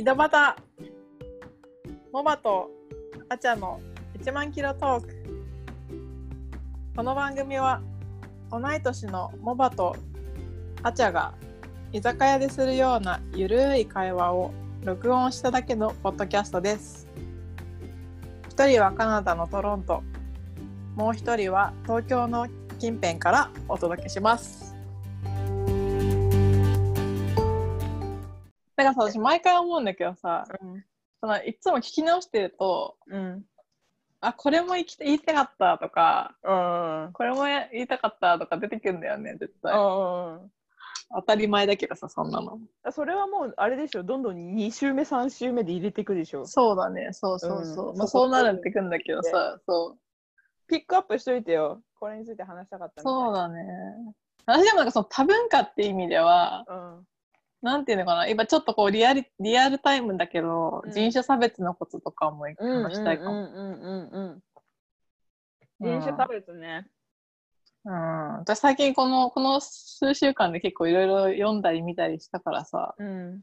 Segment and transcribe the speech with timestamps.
[0.00, 0.56] 井戸端。
[2.10, 2.70] モバと
[3.28, 3.82] アチャの
[4.18, 5.08] 1万キロトーク。
[6.96, 7.82] この番組は
[8.50, 9.94] 同い年のモバと
[10.82, 11.34] アチャが
[11.92, 14.52] 居酒屋でするようなゆるい会話を
[14.86, 17.06] 録音しただけのポッドキャストです。
[18.48, 20.02] 一人はカナダのトロント。
[20.96, 22.48] もう一人は東京の
[22.78, 24.69] 近辺からお届けします。
[28.84, 30.84] なんかさ 私毎回思うんだけどさうん。
[31.20, 33.44] そのいつも聞き直してるとうん。
[34.20, 34.84] あこれも言
[35.14, 37.12] いたかったとかうん。
[37.12, 39.72] これも言いたかったとか出てくるんだよね絶対。
[39.72, 40.50] うん
[41.12, 42.60] 当たり前だけどさそんなの。
[42.92, 44.04] それはもうあれでしょ。
[44.04, 46.46] どんどん2週目3週目で入れていくでしょ。
[46.46, 47.08] そうだね。
[47.12, 49.98] そうそうそう、まあうんそこそうなるってくんだけどさそう。
[50.68, 51.82] ピックアップしといてよ。
[51.98, 53.64] これについて話したかったそうだね。
[54.46, 57.06] 私でもなんかその多文化って意味ではうん
[57.62, 58.26] なんていうのかな？
[58.28, 60.92] 今ちょっとこうリアリリアルタイムだけど、うん。
[60.92, 64.40] 人種差別のこととかも話したいかも、
[65.80, 66.86] 人種差別ね。
[67.84, 73.42] うん、私最近このこの数週間で結構いろいろ読んだり見たりしたからさうん。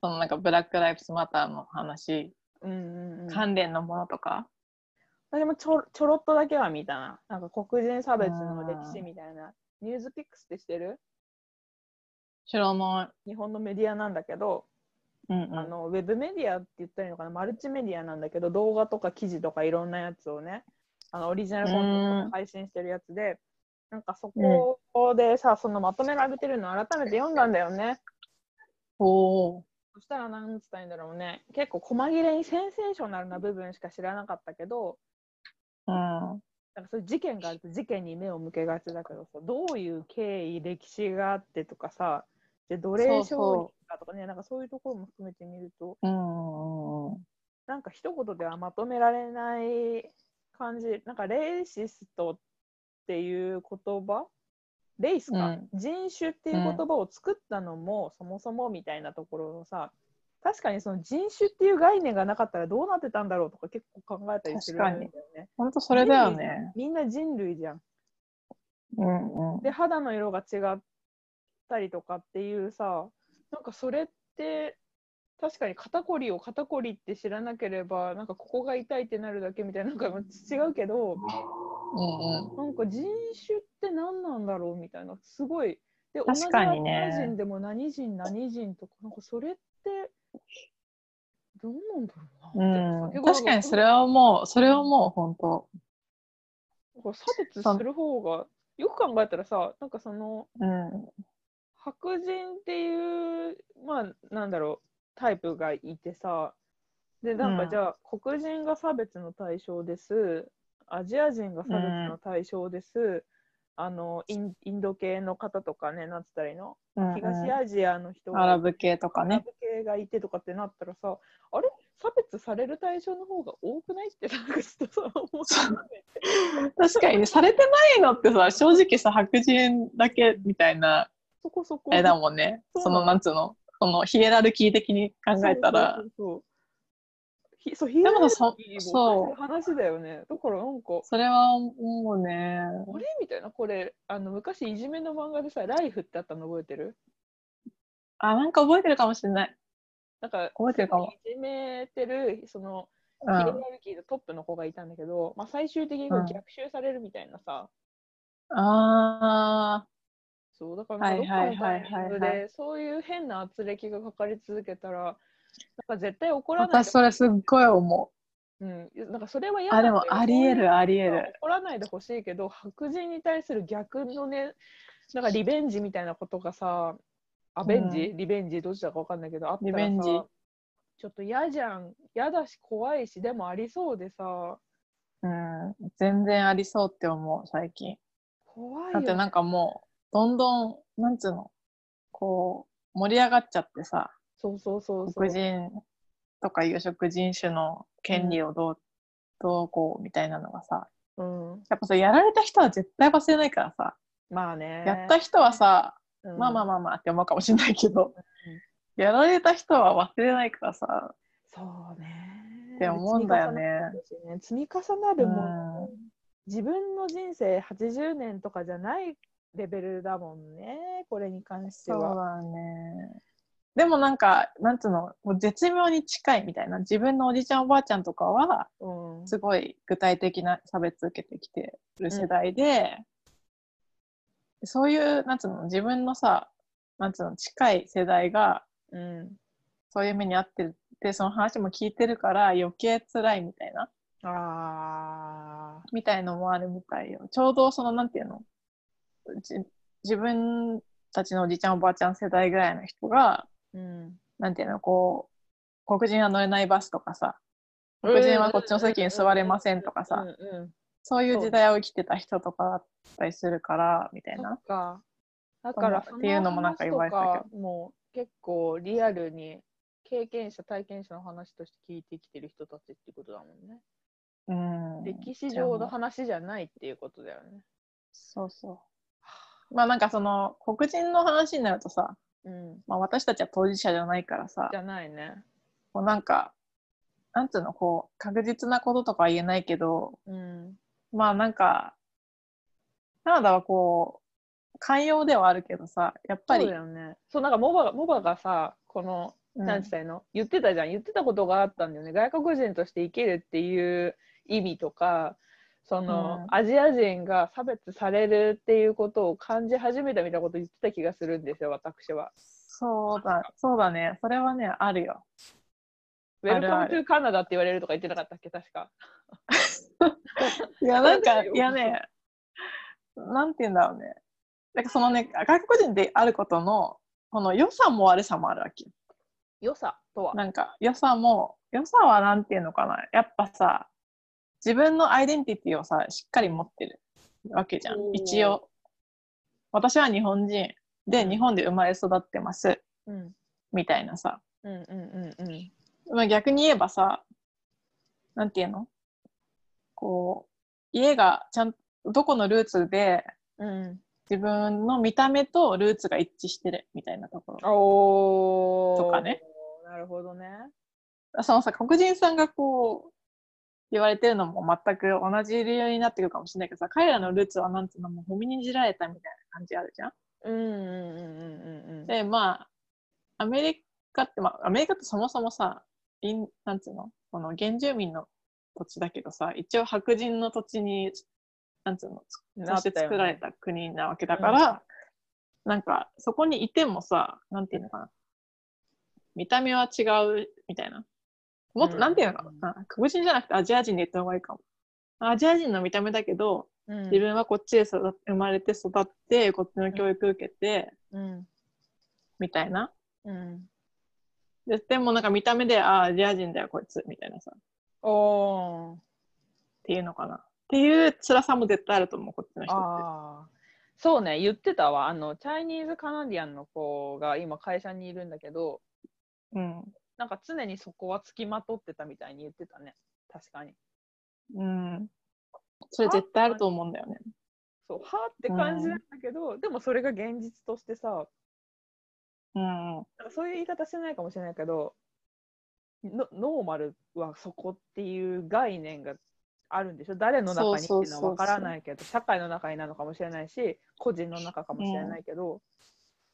[0.00, 2.32] そのなんかブラック・ライブズ・マターの話、
[2.62, 3.30] うんうんうん。
[3.30, 4.46] 関連のものとか、
[5.30, 7.20] 私もちょちょろっとだけは見たな。
[7.28, 9.52] なんか黒人差別の歴史みたいな。
[9.82, 10.98] ニュースピックスって知ってる？
[12.46, 14.64] 知らな日本のメディアなんだけど
[15.28, 17.30] い、うんうん、あのウェブメディアって言ったらいいのかな？
[17.30, 20.64] マルチメディアなんだけど動画とか記事とかいろんなやつをね
[21.10, 23.38] あのオリジナルコンテンツとか配信してるやつで
[23.90, 24.32] なんかそ
[24.92, 28.00] こでさ、そのまとめられてるの改めて読んだんだよね。
[28.98, 29.62] おー。
[29.94, 31.44] そしたらなんつったらいいんだろうね。
[31.54, 34.98] 結構細切れにセンセーショナルな部分しか知らなかったけど
[35.86, 35.94] うん。
[35.94, 42.24] なんかそういう事件があると事件に目を向けがちだけどさどういう経緯歴史があってとかさ
[42.68, 47.26] で奴隷商そ品かとかねなんかそういうところも含めてみるとうんうんうん。
[47.66, 50.10] なんか一言ではまとめられない
[50.56, 51.02] 感じ。
[51.04, 52.38] なんかレイシストっ
[53.08, 54.26] ていう言葉？
[55.00, 55.68] レイスか、うん。
[55.74, 59.90] 人種っていう言葉を作ったのも、そもそもみたいなところのさ
[60.42, 65.10] 確かにその人種っていう概念がなかったらどうなってたんだろうとか結構考えたりするんだよね。
[65.56, 66.72] ほんとそれだよね。
[66.76, 67.80] みんな人類じゃん。
[68.96, 69.60] うんうん。
[69.60, 70.78] で肌の色が違っ
[71.68, 73.06] たりとかっていうさ
[73.52, 74.06] なんかそれっ
[74.36, 74.76] て
[75.40, 80.06] 確かに肩こりを肩こりって知らなければなんかここが痛いってなるだけみたいななんか
[80.50, 82.56] 違うけどうんうん。
[82.56, 83.04] なんか人
[83.46, 85.78] 種って何なんだろうみたいなすごい。
[86.12, 90.10] で同じアジア人でも何人何人とかなんかそれって
[91.62, 92.22] どうなんだろ
[92.54, 95.68] うなうん、確かにそれは思う、それは思う、本当。
[97.12, 98.46] 差別する方が
[98.78, 101.08] よく考えたらさなんかそのうん、
[101.86, 106.52] 白人っていうまあなんだろうタイプがいてさ。
[107.22, 107.52] でなん。
[107.52, 110.46] うんかじゃあ、黒人が差別の対象です。
[110.86, 113.24] アジア人が差別の対象です、
[113.76, 117.14] あのインインド系の方とかねなんつったらいいの、うんうん。
[117.14, 119.36] 東アジアの人がアラブ系とかね。
[119.36, 121.16] アラブ系がいてとかってなったらさ
[121.52, 121.68] あれ？
[121.98, 124.08] 差別される対象の方が多くない？
[124.08, 125.54] ってなんかちょっとさ思って。
[126.76, 131.10] 確かにね、されてないのってさ、正直さ、白人だけみたいな、
[131.46, 131.92] そこそこ。
[131.92, 132.62] あれだもんね。
[132.74, 136.02] そのなんつうの、そのヒエラルキー的に考えたら。
[136.16, 136.42] そ、う
[137.74, 140.24] そうヒエでラルキーもそう話だよね。
[140.28, 141.00] だからなんか。
[141.04, 142.58] それは思うね。
[142.58, 143.50] あれみたいな？
[143.50, 146.96] これあの昔いじめの漫画でさ「ライフ」ってあったの覚えてる？
[148.18, 149.56] あ、なんか覚えてるかもしれない。
[150.20, 151.06] なんか覚えてるかも。
[151.06, 152.88] いじめてるその
[153.22, 153.54] うヒエラん。
[153.54, 156.26] ルキーのトップの子がいたんだけど、まあ、最終的にうん。
[156.26, 157.68] 逆襲されるみたいなさ、
[158.50, 159.86] あ
[160.58, 165.16] そうだからなんかどっかのはいはいタイミングでそういう変な圧力がかかり続けたらなん
[165.86, 168.10] か絶対怒あ、らない私それすっごい思
[168.60, 168.64] う。
[168.64, 169.76] ん、なんかそれは嫌う。
[169.76, 171.32] あ、でもありえる、ありえる。
[171.40, 174.54] 怒らないでほしいけど白人に対する逆のね
[175.12, 176.96] なんかリベンジみたいなことがさ
[177.54, 178.60] アベンジ、リベンジ？
[178.62, 180.08] どっちだか分かんないけどあったらさリベンジ？
[180.98, 181.92] ちょっと嫌じゃん。
[182.14, 184.58] 嫌だし怖いしでもありそうでさ。
[185.22, 187.96] うん、全然ありそうって思う、最近。
[188.44, 189.85] 怖いよだってなんかもう、
[190.16, 191.50] どんどん、なんつうの、
[192.10, 195.12] こう、盛り上がっちゃってさ、そうそうそうそう。
[195.12, 195.70] 黒人
[196.40, 198.78] とか有色人種の権利をどう、
[199.40, 203.96] どうこうみたいなのがさ、うん、やっぱさ、やられた人は絶対忘れないからさ、
[204.30, 204.84] まあね。
[204.86, 206.38] やった人はさ、うん。
[206.38, 208.14] まあまあまあまあって思うかもしれないけど、
[208.96, 211.14] やられた人は忘れないからさ、
[211.54, 212.06] そうね。
[212.76, 213.80] って思うんだよね。
[214.40, 215.88] 積み重なるもん、うん。
[216.46, 219.14] 自分の人生80年とかじゃない
[219.56, 223.22] レベルだもんねこれに関してそうはだね。
[223.74, 226.78] でもなんか、なんつうの、もう絶妙に近いみたいな。
[226.78, 229.28] 自分のおじちゃんおばあちゃんとかは、うん。
[229.28, 232.96] すごい具体的な差別受けてきてる世代で、
[234.64, 236.50] そういう、なんつうの、自分のさ、
[236.98, 239.36] なんつうの、近い世代が、うん。
[239.90, 240.76] そういう目に遭ってる。
[240.96, 243.90] って、その話も聞いてるから余計辛いみたいな、
[244.22, 247.28] あみたいのもあるみたいよ。
[247.30, 248.44] ちょうどその、なんていうの、じ
[249.34, 250.80] 自分
[251.12, 255.28] たちのおじちゃんおばあちゃん世代ぐらいの人が、ーうんなんていうの、こ
[255.86, 257.38] う、黒人は乗れないバスとかさ、
[258.02, 260.70] 黒人はこっちの席に座れませんとかさ、うんうん
[261.08, 262.86] そういう時代を生きてた人とかだっ
[263.16, 264.60] たりするから、みたいそなっ。
[264.66, 265.00] か
[265.62, 269.60] だからっていうのもなんか言われてたけどもう結構リアルに
[270.04, 273.80] 経験者体験者の話として聞いてきてる人たちってことだもんね、
[274.48, 275.04] うん。
[275.04, 277.60] 歴史上の話じゃないっていうことだよね
[278.12, 278.78] そうそう。
[279.72, 282.78] まあなんかその黒人の話になるとさ、うん。
[282.86, 285.34] まあ、私たちは当事者じゃないからさじ、ゃないね。
[285.92, 286.52] こうなんか、
[287.32, 290.78] なんつうの、こう、確実なこととかは言えないけど、うん。
[291.12, 291.94] まあなんか、
[293.24, 294.20] カナダはこ
[294.74, 297.16] う、寛容ではあるけどさ、やっぱり、そうだよね。
[297.28, 299.66] そうなんかモバモバがさこのうん。
[299.66, 300.22] なんつったらいいの？
[300.34, 300.90] 言ってたじゃん。
[300.90, 302.12] 言ってたことがあったんだよね。
[302.12, 304.14] 外国人として生きるっていう
[304.46, 305.36] 意味とか
[305.88, 312.32] その、うんアジア人が差別されるっていうことを感じ始めたみたいなこと言ってた気がするんですよ私は。
[312.36, 314.18] そうだ、そうだね。
[314.20, 315.24] それはね、あるよ。
[316.42, 318.90] Welcome to Canada って言われるとか言ってなかったっけ確か。
[320.82, 322.02] いや、なんか、 いやね、
[323.16, 324.14] なんて言うんだろうね。
[324.74, 326.98] なんかそのね、外国人であることの、
[327.30, 328.90] この良さも悪さもあるわけよ。
[329.60, 330.34] 良さとは？
[330.34, 333.04] なんか、良さも、良さはなんていうのかな。
[333.12, 333.88] やっぱさ、
[334.66, 337.00] 自分のアイデンティティをさ、しっかり持ってる
[337.50, 338.14] わけじゃんおー。
[338.14, 338.68] 一応。
[339.70, 340.74] 私は日本人
[341.06, 342.82] で、うん日本で生まれ育ってます。
[343.06, 343.32] うん
[343.72, 344.40] みたいなさ。
[344.64, 345.72] うんうんうんうん。
[346.16, 347.22] まあ、逆に言えばさ、
[348.34, 348.88] なんていうの？
[349.94, 350.50] こう、
[350.92, 351.74] 家がちゃん
[352.04, 353.24] どこのルーツで
[353.58, 359.04] うん、自分の見た目とルーツが一致してるみたいなところ。
[359.04, 359.40] とかね。
[359.84, 360.48] なるほどね。
[361.42, 363.12] そのさ、黒人さんがこう、
[363.92, 370.12] 言われてるのも全く同じ理由になってくるかもしれないけどさ、彼らのルーツはなんつうのもう踏みにじられたみたいな感じあるじゃん。
[370.44, 372.06] うんうんうんうんうんうん。
[372.06, 372.68] で、まあ、
[373.38, 375.84] アメリカって、まあ、アメリカってそもそもさ、
[376.22, 378.26] インなんつうのこの原住民の
[378.76, 381.12] 土地だけどさ、一応白人の土地に、
[381.84, 382.22] なんつうの、
[382.66, 384.82] そして作られた国なわけだから、
[385.64, 388.10] なんか、そこにいてもさ、なんていうのかな。
[389.34, 391.04] 見た目は違うみたいな。
[391.76, 392.34] もっと、うんなんていうの？
[392.34, 392.84] かな。
[392.88, 394.60] 黒人じゃなくてアジア人で言った方がいいかも。
[395.18, 401.46] アジア人の見た目だけど、うん自分はこっちで育っ生まれて育って、こっちの教育受けて、うん
[402.38, 402.92] みたいな。
[403.24, 403.68] うん。
[404.66, 407.52] ででもなんか見た目で、ああ、アジア人だよ、こいつ、みたいなさ。
[407.54, 407.58] っ
[408.02, 408.96] おー。
[409.84, 410.36] ていうのかな。
[410.36, 413.52] っていう辛さも絶対あると思う、こっちの人って。
[413.98, 415.08] そうね、言ってたわ。
[415.08, 418.80] あの、チャイニーズカナディアンの子が今会社にいるんだけど、
[419.52, 419.84] うん。
[420.16, 422.94] なんか常にそこはつきまとってたみたいに言ってたね。
[423.28, 423.74] 確かに。
[424.54, 425.08] うん。
[425.90, 427.18] それ絶対あると思うんだよね。
[427.88, 431.26] そう、はあって感じなんだけど、でもそれが現実としてさ、
[432.54, 433.04] うん。
[433.30, 434.94] そういう言い方してないかもしれないけど、
[436.02, 439.14] のノーマルはそこっていう概念が
[439.68, 440.16] あるんでしょ？
[440.16, 445.60] 誰の中にっていうのは分からないけど、社会の中になのかもしれないし、個人の中かもしれないけど、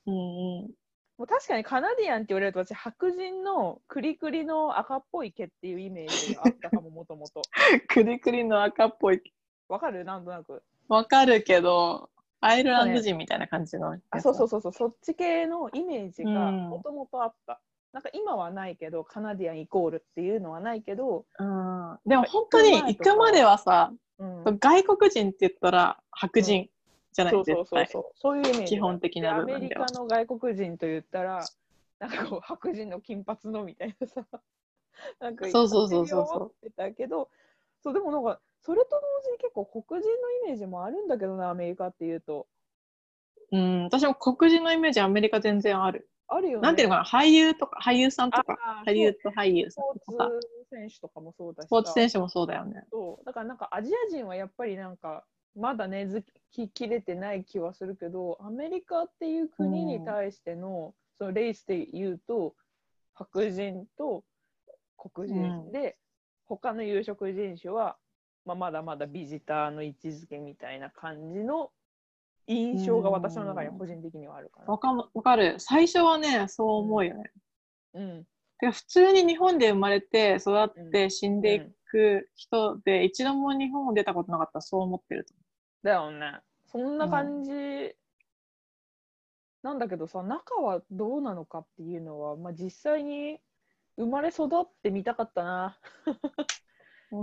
[0.06, 0.70] うんうん。
[1.22, 7.42] もう確かにカナディアンって言われると私白人のクリクリの赤っぽい毛っていうイメージがあったかももともと。
[7.86, 9.22] クリクリの赤っぽい。
[9.68, 10.04] わかる？
[10.04, 10.64] なんとなく。
[10.88, 12.10] わかるけど、
[12.40, 14.02] アイルランド人みたいな感じのやつ。
[14.10, 14.72] あそうそうそうそう。
[14.72, 16.68] そっち系のイメージがうん。
[16.70, 17.60] もともとあった、
[17.92, 21.98] なんか今はないけどカナディアンイコールっていうのはないけど、うん。
[22.04, 26.68] でも本当に行くまではさ、うん、外国人って言ったら白人
[27.12, 27.66] じゃない、そうそう。
[27.66, 31.44] そうそうそういうイメージが基本的な部分アメリカの外国人と言ったら
[31.98, 34.24] なんかこう白人の金髪のみたいなさ
[35.20, 37.30] なんかそうそうそうそうそう思ってたけど
[37.82, 42.46] そうでもなんかそれと同時に結構黒人のイメージもあるんだけどなアメリカっていうと
[43.52, 43.84] うん。
[43.84, 46.08] 私も黒人のイメージアメリカ全然ある。
[46.26, 52.84] あるよねなんていうのかな、俳優とか、俳優さんとか、あーハリウッド俳優スさポんとかさ、ーツ選手とかもそうだしスポーツ選手手もそうだよね。
[52.90, 55.24] そうだからなんかアジア人はやっぱりなんか
[55.56, 62.54] まだ根付ききれてない気はするけどアメリカっていう国に対しての,、そのレースで言うと
[63.14, 64.24] 白人と
[64.96, 65.96] 黒人で、
[66.44, 67.96] 他の有色人種は、
[68.44, 71.70] まあ、まだまだビジターの位置づけみたいな感じの
[72.46, 74.66] 印象が私の中には個人的にはあるかな。
[74.66, 75.56] わかわかる。
[75.58, 77.32] 最初はね、そう思うよね。
[77.94, 78.24] うん。
[78.58, 85.34] てか普通に日本で生まれて育って死んでいく人で、一度も日本を出たことなかったらそう思ってると
[85.82, 86.40] だよね。
[86.66, 87.52] そんな感じ、
[89.62, 93.38] なんだけどさ、中はどうなのかっていうのは、まあ、実際に
[93.96, 95.78] 生まれ育ってみたかったな。
[97.12, 97.22] どう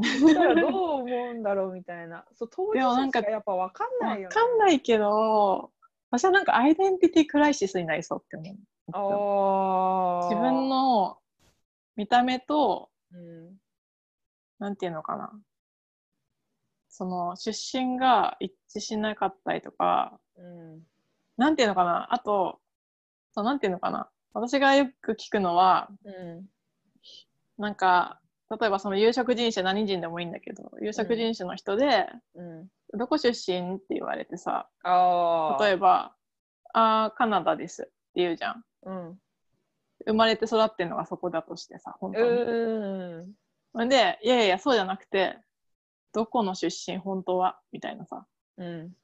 [1.01, 2.23] 思うんだろうみたいな。
[2.33, 4.35] そう当事でもなんか者しかやっぱ分かんなわいよね。
[4.35, 5.71] かんないけど、
[6.11, 8.57] 私はなんかアイデンティティクライシスになりそうって思う。
[10.29, 11.17] 自分、の
[11.95, 13.57] 見た目と、うん、
[14.59, 15.31] なんていうのかな。
[16.99, 20.81] その出身が一致しなかったりとか、うん、
[21.37, 22.13] なんていうのかな？
[22.13, 22.59] あと、
[23.33, 24.09] そうなんていうのかな？
[24.33, 26.45] 私がよく聞くのは、うん、
[27.57, 28.19] なんか、
[28.51, 32.67] 例えばその有色人種何人でもいいんだけど、有色人種の人で、うん。
[32.97, 34.67] どこ出身って言われてさ。
[34.83, 36.13] 例えば、
[36.73, 38.63] あーカナダですって言うじゃん。
[38.83, 39.17] うん。
[40.05, 42.19] 生まれて育ってるのがそこだとしてさ、本当
[43.79, 43.85] に。
[43.85, 45.37] んで、いやいや、そうじゃなくて、
[46.13, 47.59] どこの出身、本当は？
[47.71, 48.25] みたいなさ。
[48.57, 48.95] うん。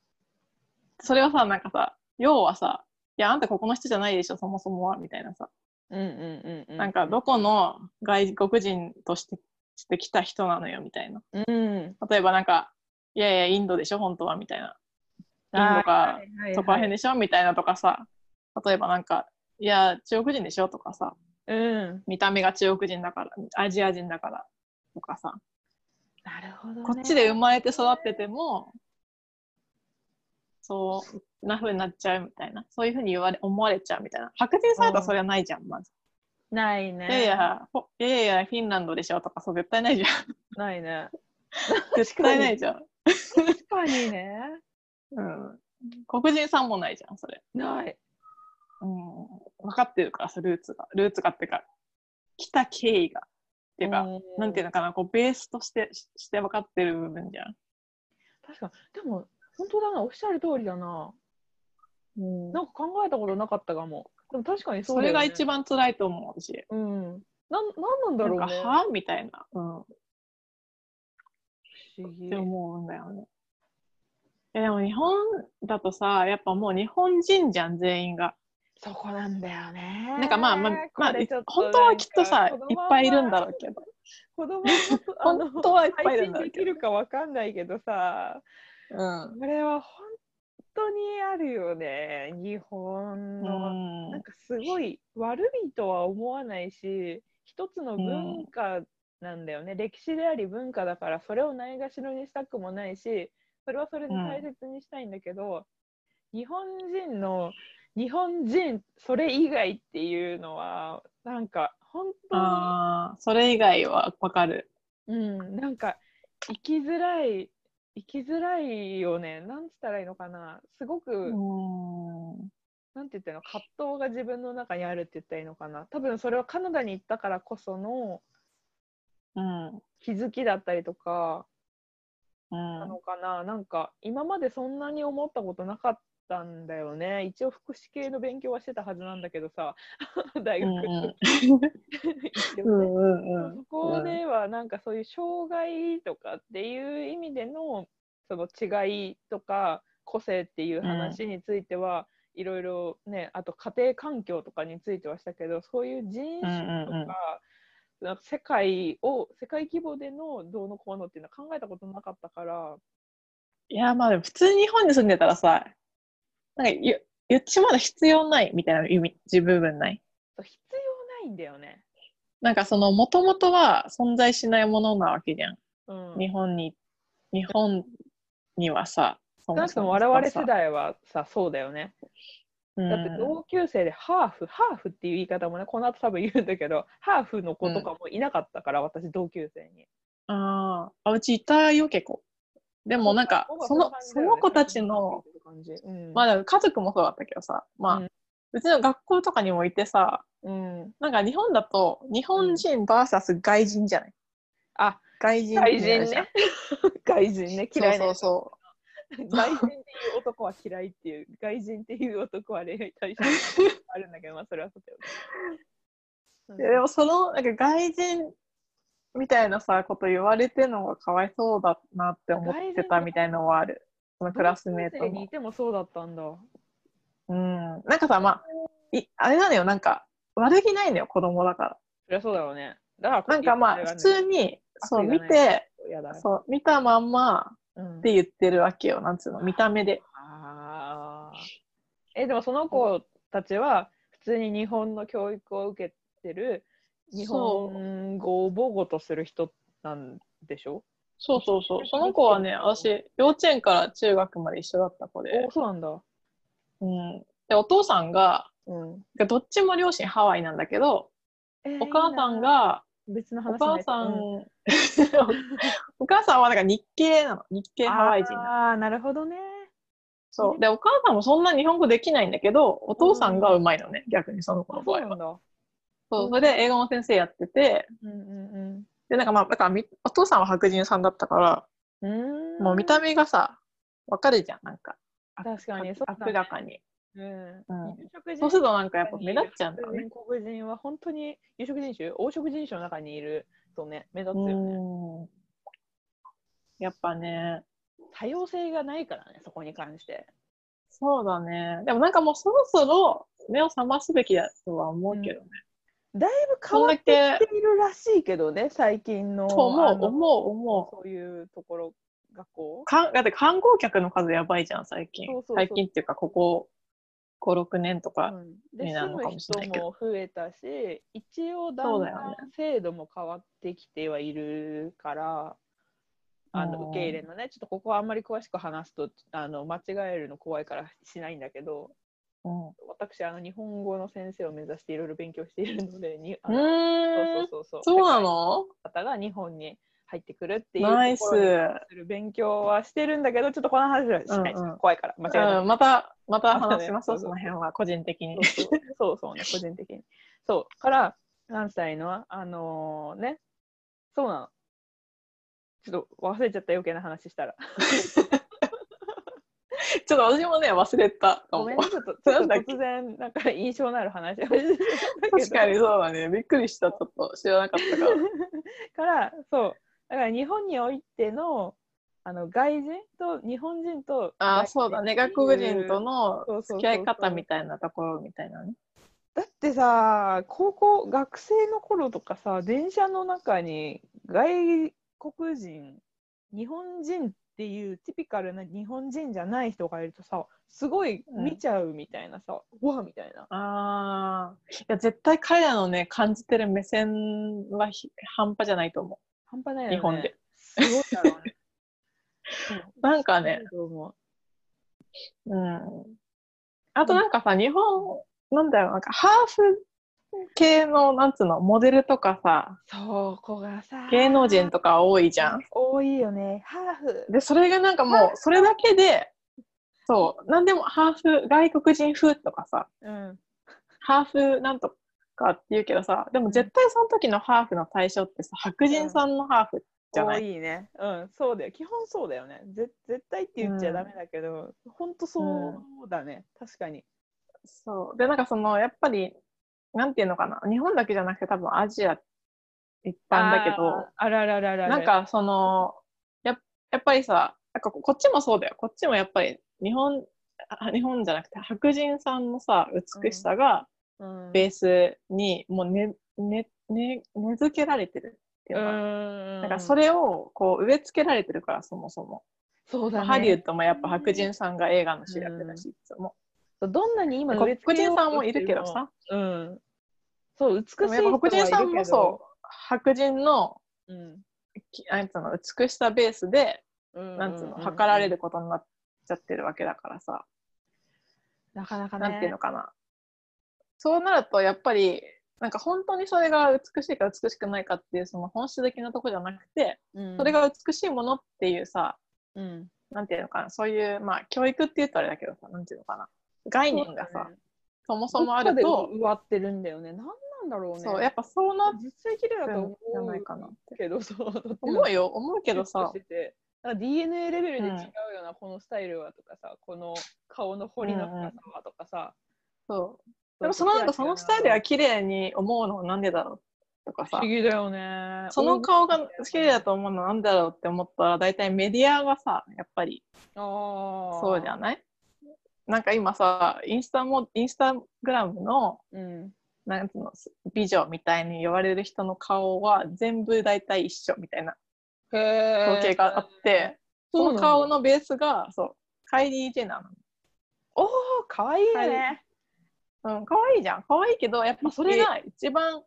[1.00, 2.84] それはさ、なんかさ、要はさ、
[3.18, 5.50] いや、あんたここの人じゃないでしょ、そもそもは、みたいなさ。
[5.90, 6.78] うんうんうん。
[6.78, 9.38] なんか、どこの外国人として
[9.78, 11.22] してきた人なのよ、みたいな。
[11.34, 11.96] うん。
[12.10, 12.72] 例えばなんか、
[13.14, 14.78] いやいや、インドでしょ、本当は、みたいな。
[15.54, 16.20] インドか、
[16.56, 18.08] そこら辺でしょ、みたいなとかさ。
[18.66, 19.28] 例えばなんか、
[19.60, 21.14] いや、中国人でしょ、とかさ。
[21.48, 22.04] うん。
[22.08, 24.46] 見た目が中国人だから、アジア人だから、
[24.94, 25.36] とかさ。
[26.26, 26.82] なるほど、ね。
[26.84, 28.74] こっちで生まれて育ってても、
[30.62, 31.04] そ
[31.44, 32.66] うな風になっちゃうみたいな。
[32.72, 34.32] そういう風に言われ、思われちゃうみたいな。
[34.36, 35.92] 白人されたらそれはないじゃん、まず。
[36.52, 37.08] ないね。
[37.08, 40.10] いやいや、ほいやいや、フィンランドでしょとか、そう絶対ないじゃん。
[40.58, 41.10] ないね。
[41.96, 42.74] 絶対ないじゃん。
[43.04, 44.42] 確かにね。
[45.12, 45.60] うん。
[46.08, 47.44] 黒人さんもないじゃん、それ。
[47.54, 47.98] ない。
[48.82, 49.28] うん。
[49.60, 50.88] 分かってるからさ、ルーツが。
[50.96, 51.64] ルーツがってか、
[52.38, 53.22] 来た経緯が。
[53.76, 57.56] っていうか、なんていうのかな、こう、ベースとして、しして分かってる部分じゃん。
[58.42, 58.72] 確かに。
[58.94, 59.28] でも、
[59.58, 61.14] 本当だな、おっしゃる通りだな。
[62.18, 64.10] うんなんか考えたことなかったかも。
[64.32, 65.08] でも確かにそうね。
[65.08, 66.66] れが一番辛いと思う、私。
[66.70, 67.04] うん。
[67.50, 68.46] なん、なんなんだろうね。
[68.46, 68.86] なんか、は？
[68.88, 69.46] みたいな。
[69.52, 69.80] うん。
[69.82, 69.86] っ
[71.98, 72.38] 不思議て。
[72.38, 73.28] 思うんだよね。
[74.54, 75.18] え、でも日本
[75.64, 78.36] だとさ、やっぱもう日本人じゃん、全員が。
[78.78, 80.16] そこなんだよね。
[80.20, 81.14] なんかまあまあ、まあ
[81.46, 82.58] 本当はきっとさ、いっ
[82.90, 83.84] ぱいいるんだろうけど。
[84.36, 84.64] 子供
[85.20, 86.66] 本当はいっぱいいるんだろうけど。
[86.66, 88.42] きるかわかんないけどさ、
[88.92, 89.40] うん。
[89.40, 90.06] これは本
[90.76, 92.32] 当にあるよね。
[92.36, 98.82] 日本うの、んなんかすごい悪いとは思わないし、一つの文化
[99.22, 99.76] なんだよね。
[99.76, 103.32] 歴史であり文化だから、それをないがしろにしたくもないし、
[103.64, 105.66] それはそれで大切にしたいんだけど、
[106.34, 107.52] 日本人の
[107.96, 114.70] 日本人それ以外っていうのはなんか本当にそれ以外はわかる。
[115.08, 115.98] うん、なんか
[116.48, 117.50] 生きづらい
[117.96, 122.38] 生きづらいよねなんつったらいいのかなすごく、うん。
[122.94, 123.42] なんて言ったの？
[123.42, 128.22] 葛藤が自分の中にあるって言ったらいいのかな多分それはカナダに行ったからこその
[129.36, 129.82] うん。
[130.02, 131.46] 気づきだったりとか
[132.52, 137.26] うんなのかな、なんか今までそんなに思ったことなかったんだよね。
[137.26, 139.76] 一応福祉系の勉強はしてたはずなんだけどさ。
[140.44, 140.70] 大学。
[140.70, 141.16] う
[143.56, 147.88] そこではなんかそういう障害とかっていう意味での
[148.28, 162.76] その違いとか個性っていう話については、いろいろねあと家庭環境とかについてはしたけどそういう人種とか,、か世界を世界規模でのどうのこうのっていうのは考えたことなかったから。
[163.68, 165.66] いや、まあ普通に日本に住んでたらさ、
[166.56, 170.02] なんか言言っちまだ必要ないみたいな意味、自分分ない？
[170.42, 171.82] 必要ないんだよね。
[172.42, 175.58] なんかその、もともとは存在しないものなわけじゃん。
[175.88, 176.76] うん、日本に、
[177.34, 177.84] 日本
[178.58, 181.94] にはさ、そ少なくとも我々世代はさそうだよね。
[182.78, 189.88] だって同級生でハーフ、ハーフっていう言い方もね、この後多分言うんだけど、ハーフの子とかもいなかったから、私同級生に。
[190.28, 192.22] あーあ、うちいたよ、結構。
[192.86, 198.08] でもなんか、その、その子たちの、、うん、まあ家族もそうだったけどさ、まあ、うん。
[198.54, 204.14] うちの学校とかにもいてさ、うん、なんか日本だと、日本人 VS 外人じゃない、
[204.76, 206.30] あ、外人外人ね。
[207.06, 208.52] 外人ね、嫌いなそうそ
[209.12, 209.16] う。
[209.16, 209.72] そ外人ってい
[210.16, 213.24] う男は嫌いっていう、外人っていう男は恋愛対象
[213.90, 214.98] あるんだけど、まあそれはそうだよ
[216.50, 216.56] う。
[216.58, 216.64] ね。
[216.64, 217.44] いやでもその、なん。
[217.44, 218.34] か外人
[219.16, 223.85] みたいなさ、こと言われてるのがかわいそうだなって思ってたみたいのはある。
[224.20, 225.28] そのクラスメートにい。
[225.28, 226.24] てもそうだったんだ。
[227.28, 227.84] うん。
[227.86, 228.44] なんかさ、まあ、
[228.92, 230.06] いあれなのよ、なんか、
[230.36, 232.78] 悪気ないのよ、子供だかそりゃそうだろうね。
[233.00, 233.36] だからら。
[233.36, 235.70] なんかまあ、普通に、そう、見て。
[236.22, 240.02] そう、見たまんまうんって言ってるわけよ、なんつうの、見た目で。
[240.14, 241.66] あー
[242.16, 246.64] えでもその子たちは普通に日本の教育を受けてる
[247.12, 249.52] 日本語を母語とする人
[249.84, 250.84] なんでしょ？
[251.18, 251.86] そうそうそう。
[251.86, 256.02] その子はね、私、幼稚園から中学まで一緒だった子でお、そうなんだ。
[256.82, 257.26] うん。
[257.48, 261.10] で、お父さんが、うん、どっちも両親ハワイなんだけど、
[261.82, 264.48] お母さんが、別のお話母さん、うん
[266.00, 267.44] お母さんはなんか日系なの。
[267.52, 268.34] 日系ハワイ人。
[268.34, 269.38] ああなるほどね。
[270.32, 270.60] そう。
[270.60, 275.40] で、お母さんもそんな日本語できないんだけど、お父さんがうまいのね、逆にその子あの場合は。
[276.12, 276.30] そう。
[276.30, 278.84] それで英語の先生やってて、うんうん
[279.16, 281.66] で、なんかまあ、だからみお父さんは白人さんだったから、
[282.02, 282.08] う
[282.60, 282.64] ん。
[282.64, 283.60] もう見た目がさ、
[284.08, 284.98] わかるじゃん、なんか。
[285.36, 286.80] 確かに明らかに。
[287.16, 287.64] うん
[288.38, 290.10] そうするとなんかやっぱ目立っちゃうんだよね。
[290.28, 292.12] 黒人は本当に有色人種？
[292.12, 295.24] 黄色人種の中にいるとね目立つうよね。
[295.24, 295.30] ん。
[296.80, 297.64] やっぱね、
[298.12, 300.28] 多様性がないからねそこに関して。
[300.90, 301.84] そうだね。
[301.86, 305.48] でもなんかもうそろそろ目を覚ますべきだとは思うけどね。
[306.16, 307.04] だいぶ変わって
[307.40, 310.96] けきているらしいけどね最近のと思う、あの思う、思う。
[310.96, 311.94] そういうところ
[312.34, 312.84] 学校。
[312.86, 315.28] かだって観光客の数やばいじゃん、最近。
[315.28, 316.70] そうそうそう最近っていうか、ここ
[317.42, 318.34] 5、6年とか。
[318.74, 325.58] になるのかもしれないけど住む人も増えたし一応だんだん制度も変わってきてはいるから。
[326.58, 331.92] あうんの受け入れのねちょっとここはあんまり詳しく話すとあの間違えるの怖いからしないんだけど
[332.46, 332.68] うん。
[332.70, 337.28] う私あの日本語の先生を目指していろいろ勉強しているのでにあーのん。
[337.28, 341.24] そうそうそうそうな世界の方が日本に入ってくるっていうナイス
[342.08, 348.36] 勉強はしてるんだけどちょっとこの話はしないうんうん怖いから間違えないうん、また、また話しますそうそうその辺は、個人的に。
[348.46, 350.04] そうそうそうそうね、個人的に。
[350.46, 351.16] そう、から、
[351.48, 353.40] 何歳のは、あのーね、
[354.16, 354.50] そうなの。
[355.86, 357.56] ちょっと忘れちゃった余計な話したら。
[360.06, 361.78] ちょっと私もね、忘れたかもごめん。
[361.78, 364.52] ね、 ちょっと突然、なんか印象のある話確
[365.50, 366.30] かにそうだね。
[366.30, 366.92] びっくりした。
[366.92, 368.12] ちょっと知らなかったから。
[368.96, 369.76] から、そう、
[370.10, 371.76] だから日本においての、
[372.24, 375.16] あの外人と日本人とああ、そうだね。
[375.16, 378.74] 外国人とのの付き合い方みたいなところみたいなね。
[379.36, 386.00] だってさ高校学生の頃とかさ電車の中に外国人
[386.54, 393.44] 日本人っていうティピカルな日本人じゃない人がいるとさすごい見ちゃうみたいなさ、うわみたいな。
[393.44, 394.56] ああ。
[394.70, 399.96] いや、絶対彼らのね、感じてる目線はひ半端じゃないと思半端ないよね。
[399.96, 400.36] 日本で。
[400.58, 401.42] すごいだろう。
[403.02, 403.62] なんかね、
[405.46, 406.06] うん。
[406.94, 409.88] あとなんかさ、日本、なんだろう、なんかハーフ
[410.56, 415.60] 系の、なんつうの、モデルとかさ、そうこがさ芸能人とか多いじゃん。
[415.72, 416.64] 多いよね。
[416.66, 417.26] ハーフ。
[417.30, 419.32] で、それがなんかもう、それだけで、
[420.06, 423.40] そう、なんでもハーフ、外国人風とかさ、うん。
[424.00, 424.96] ハーフなんと
[425.36, 430.90] かって言うけどさ、でも絶対その時のハーフの対象ってさ、白人さんのハーフじゃな多い、いね。
[431.00, 431.72] うんそうだよ。
[431.72, 432.62] 基本そうだよね。
[432.68, 435.16] ぜ絶対って言っちゃダメだけど、ほん。
[435.16, 437.04] とそうだね、確かに。
[437.66, 438.18] そう。
[438.18, 439.36] で、なんかその、やっぱり、
[439.96, 442.20] なんていうのかな、日本だけじゃなくて多分アジア
[443.04, 445.94] 一般だけど、あらららららなんかその
[446.44, 446.58] や
[446.92, 448.76] やっぱりさなんかここっちもそうだよ。
[448.78, 450.24] こっちもやっぱり日本
[450.70, 452.90] あ日本じゃなくて白人さんのさ
[453.24, 453.88] 美しさが
[454.20, 454.52] うん。
[454.52, 459.62] ベースにもうねねね根付けられてるっていうのかな,、うん。
[459.62, 462.44] なんかそれをこう植え付けられてるからそもそも、
[462.88, 463.26] そうだね。
[463.26, 466.36] ハリウッドもやっぱ白人さんが映画の主役だし、いつも。
[466.82, 469.10] どんなに今黒人さんもいるけどさ。
[469.30, 469.80] うん
[470.58, 472.46] そう美しい黒人さんもそう。
[472.62, 474.42] 白人のう、うん。
[474.92, 476.84] きなんつうの美しさベースで
[477.16, 478.86] うんなんつうの、測られることになっ
[479.28, 480.46] ちゃってるわけだからさ、
[481.74, 482.30] なかなかね。
[482.30, 482.92] なんていうのかな。
[483.98, 485.22] そうなると、やっぱり、
[485.60, 490.38] なんか本当にそれが美しいか美しくないかっていう、その本質的なとこじゃなくて、うん。
[490.38, 492.18] それが美しいものっていうさ、
[492.56, 492.88] うん。
[493.12, 496.28] なんていうのかな、そういう、まあ、教育って言うとあれだけどさ、なんていうのかな、
[496.68, 497.56] 概念がさ、ね
[498.08, 500.14] そもそもあるとで、植わってるんだよね。
[500.14, 500.32] なんな
[500.68, 501.04] んだろうね。
[501.04, 504.78] そう、やっぱそうなっ実際綺麗だと思じゃないかなけどそう。
[504.82, 506.12] 思うよ、思うけどさ。
[506.84, 508.02] なんか DNA レベルで違うよ
[508.42, 510.14] うな、このスタイルはとかさこの
[510.48, 512.34] 顔の彫りの深さはとかさ、
[512.88, 513.32] そう。
[513.60, 516.62] でもそのなんかそのスタイルが綺麗に思うのはなんでだろう
[517.06, 517.38] とかさ。
[517.38, 518.48] 不思、議だよね。
[518.52, 523.24] その顔が好きだと思うのなんだろうって思ったら、大体メディアはさ、やっぱり
[523.56, 524.40] ああ。
[524.42, 525.04] そうじゃない？
[525.88, 529.52] なんか今さ、インスタも、インスタグラムの、うん。
[529.86, 530.32] なんの、
[530.74, 534.76] 美女みたいに言われる人の顔は全部大体一緒みたいな。
[535.32, 536.98] 統計があって、
[537.32, 538.96] その顔のベースが、そう、
[539.26, 540.10] カイリー・ジェナーな
[540.96, 541.08] おお、
[541.48, 542.42] かわいいね。
[543.24, 543.40] の。
[543.40, 544.04] うん、可愛いじゃん。
[544.08, 546.02] 可愛いけど、やっぱそれが一番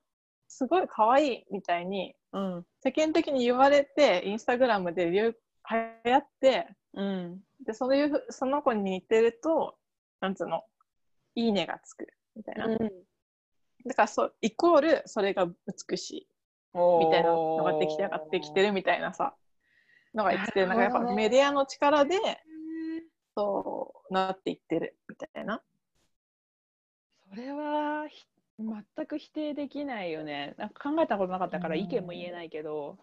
[0.48, 2.66] すごい可愛いみたいにうん。
[2.82, 5.34] 世間的に言われて、インスタグラムで流
[5.70, 7.40] 流行って、うん。
[7.64, 9.76] で、そういうふ、その子に似てると、
[10.20, 10.64] なんつうの、
[11.34, 12.68] いいねがつくみたいな。
[12.68, 16.28] だからそう、イコールそれが美しい
[16.74, 19.34] みたいなのができ上がってきてるみたいなさ、
[20.14, 22.18] のが言ってて、なんかやっぱメディアの力で、
[23.36, 25.62] そうなっていってるみたいな。
[27.30, 28.26] それはひ
[28.58, 30.54] 全く否定できないよね。
[30.58, 32.98] なんか考えたことなかったからうん意見も言えないけど。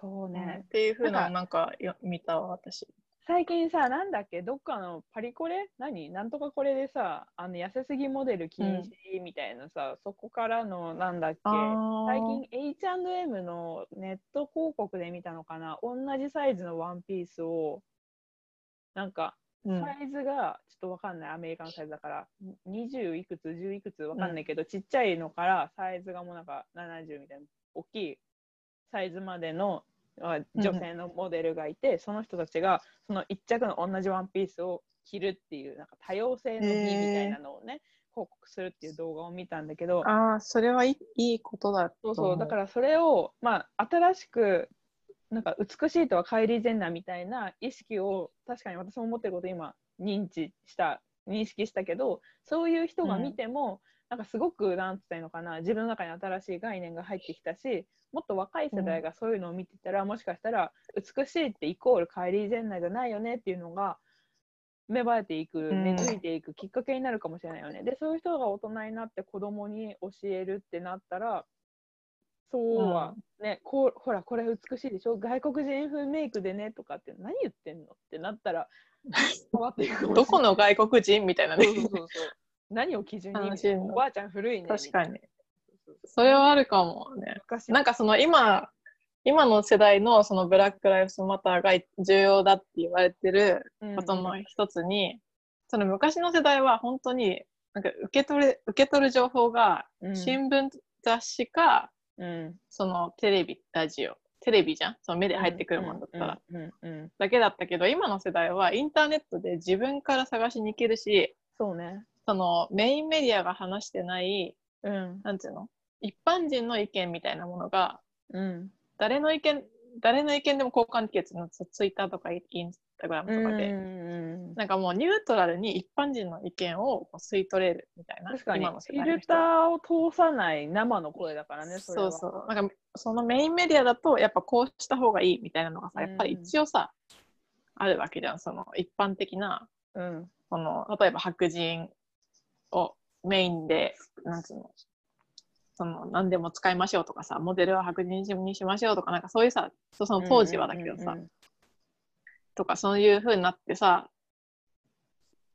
[0.00, 0.60] そうねね。
[0.64, 2.86] っていうふうななんなんかよ見たわ、私。
[3.26, 5.70] 最近さ、なんだっけ、どっかのパリコレ？
[5.78, 6.10] 何？
[6.10, 17.82] なんとかこれでさ、あの痩せすぎモデル禁止みたいなさ、そこからのなんだっけ、最近 H&M のネット広告で見たのかな、同じサイズのワンピースを、
[18.94, 19.96] なんかうん。
[19.98, 22.28] サイズがちょっとわかんない、アメリカのサイズだから、
[22.66, 24.02] 20いくつ、10いくつ？
[24.02, 28.18] わかんないけど、ちっちゃいのからサイズがもうなんか70みたいな、大きい
[28.92, 29.84] サイズまでのあ
[30.20, 37.80] 女性のモデルがいて、その人たちがその一着の同じワンピースを着るっていう、なんか多様性の美みたいなのをね、
[38.12, 44.68] 報告するっていう動画を見たんだけど、ああ、それはいいことだそうそう、だからそれを、まあ、新しく、
[45.30, 53.80] なんか美しいとはカイリー・ジェンナーみたいな意識を、確かに私も持ってること今、認知した、認識したけど、そういう人が見ても、
[54.14, 63.98] なんかすごく、なんつったらいいのかな、自分の中に新しい概念が入ってきたし、もっと若い世代がそういうのを見てたら、もしかしたら、美しいってイコールカイリー・ジェンナーじゃないよねっていうのが、
[64.86, 67.82] 芽生えていく、ん根付いていくきっかけになるかもしれないよね。
[67.82, 71.44] で、そういう人が大人になって子供に教えるってなったら、
[72.52, 75.16] そうは、ね、こう、ほら、これ美しいでしょ？
[75.16, 77.94] 外国人風メイクでねとかって何言ってんの？
[77.94, 78.68] ってなったら、
[80.14, 81.64] どこの外国人みたいなね。
[81.64, 82.08] そうそうそう。
[82.74, 83.38] 何を基準に？
[83.90, 84.68] おばあちゃん古いね。
[84.68, 85.20] 確かに。
[86.04, 87.36] それはあるかもね。
[87.48, 87.72] 昔。
[87.72, 88.68] なんかその今、
[89.24, 95.18] 今の世代のそのブラック・ライフスマターが重要だって言われてることの一つに、
[95.68, 100.16] その昔の世代は本当になんか受け取る受け取る情報がうん。
[100.16, 100.68] 新聞
[101.02, 104.96] 雑誌か、うん、そのテレビラジオテレビじゃん？
[105.02, 107.10] その目で入ってくるもんだったら、うんうんうんうん。
[107.18, 112.04] だけだったけど今の世代はインターネットで自分から探しに行けるしそうね。
[112.26, 115.20] そのメインメディアが話してないうん。
[115.22, 115.68] なんていうの？
[116.00, 118.00] 一般人の意見みたいなものが
[118.32, 118.70] うん。
[118.98, 119.62] 誰の意見
[120.00, 128.62] 誰の意見でも交換できるのツイッターとかインスタグラムとかで、うんなんかもうニュートラルに一般人の意見を吸い取れるみたいな確かに。
[128.62, 129.78] 今の世フィルターを
[130.10, 132.54] 通さない生の声だからね、そそうそう。
[132.54, 136.92] なんかそのメインメディアだとやっぱこうした方がいいみたいなのがさやっぱり一応さ、
[137.76, 138.38] あるわけじゃん。
[138.38, 140.28] その一般的なうん。
[140.50, 141.88] その例えば白人
[142.74, 144.70] をメインでなんつうの
[145.76, 151.28] その何でも使いましょうとかさモデルは白人にしましょうとかなんかそういうさその当時はだけどさ、うんうんうん
[152.54, 154.08] とかそういう風になってさ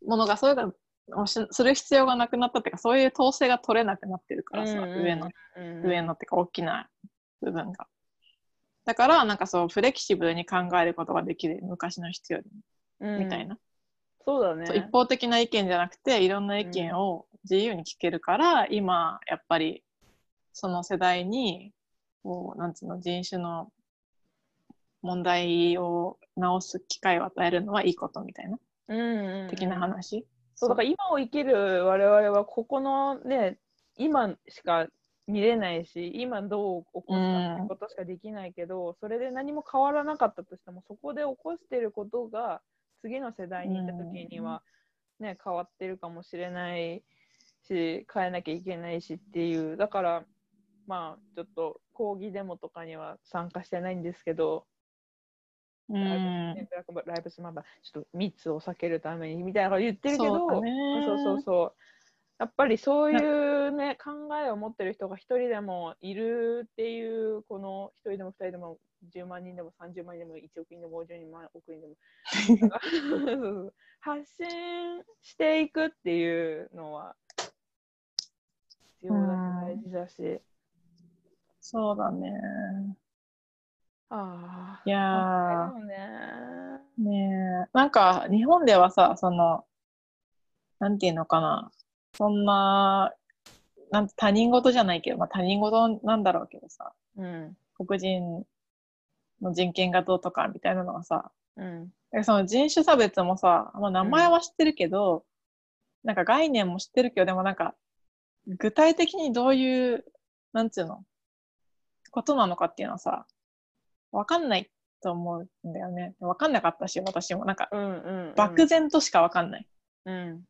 [0.05, 0.75] ものがそういう
[1.09, 5.85] のをしする必要がなくなったっていうかそういう統制が取れなくなってるからさ、うんうん上のうん。
[5.85, 6.89] 上のっていうか大きな
[7.41, 7.87] 部分が。
[8.85, 12.45] だからなんかそうフレキシブルに考えることができる昔の人より
[13.05, 13.23] もうん。
[13.23, 13.57] みたいな、
[14.25, 14.65] そうだね。
[14.75, 19.83] 一方的な意見じゃなくていろんな意見を自由に聞けるから、今やっぱり
[20.53, 21.71] その世代に
[22.23, 23.71] こうなんつうの人種の
[25.01, 28.57] 問題を直す機会を与えるのはいいことみたいな
[28.89, 30.25] うんうんうん的な話。
[30.55, 33.57] そうだから今を生きる我々はここのね
[33.97, 34.87] 今しか
[35.25, 42.61] 見れないし今どう起こすかってことしかできないけど、それで何も変わらなかったとしてもそこで起こしてることが
[43.01, 44.61] 次の世代に行った時には、
[45.19, 47.03] ね変わってるかもしれない
[47.67, 49.77] し変えなきゃいけないしっていう。
[49.77, 50.23] だから
[50.87, 54.65] まあちょっと抗議デモとかには参加してないんですけど、
[55.89, 55.93] う
[57.05, 60.71] ライブスマバーちょっと密を避けるためにみたいなこと言ってるけどそうだね。
[61.05, 61.73] そうそうそう
[62.39, 63.17] やっぱりそうい
[63.67, 68.77] うね考えを持ってる人が一人でもいるっていうこの一人でも二人でも
[69.13, 74.47] 10万人でも30万人でも1億人でも50万億人でも発信
[75.21, 77.15] していくっていうのは
[79.01, 80.41] 必要だし大事だし、
[81.61, 82.31] そうだね。
[84.09, 86.79] あいやね。
[86.97, 87.69] ねえ。
[87.73, 89.65] なんか、日本ではさ、その、
[90.79, 91.71] なんていうのかな。
[92.19, 93.13] そんな、
[93.91, 97.57] なんて他人事じゃないけど、まあ他人事なんだろうけどさ、うん。
[97.75, 98.45] 黒人
[99.41, 101.93] の人権がどうとかみたいなのはさ、うん。
[102.11, 105.23] でその人種差別もさ、まあ、名前は知ってるけど、
[106.03, 107.75] なんか概念も知ってるけど、でもなんか、
[108.47, 110.03] 具体的にどういう、
[110.51, 111.05] なんつうの、
[112.11, 113.25] ことなのかっていうのはさ、
[114.11, 114.69] わかんない
[115.01, 116.15] と思うんだよね。
[116.19, 117.45] わかんなかったし、私も。
[117.45, 117.81] なんか、うん。
[117.81, 117.85] う
[118.31, 118.33] ん。
[118.35, 119.67] 漠然としかわかんない。
[120.05, 120.43] うん。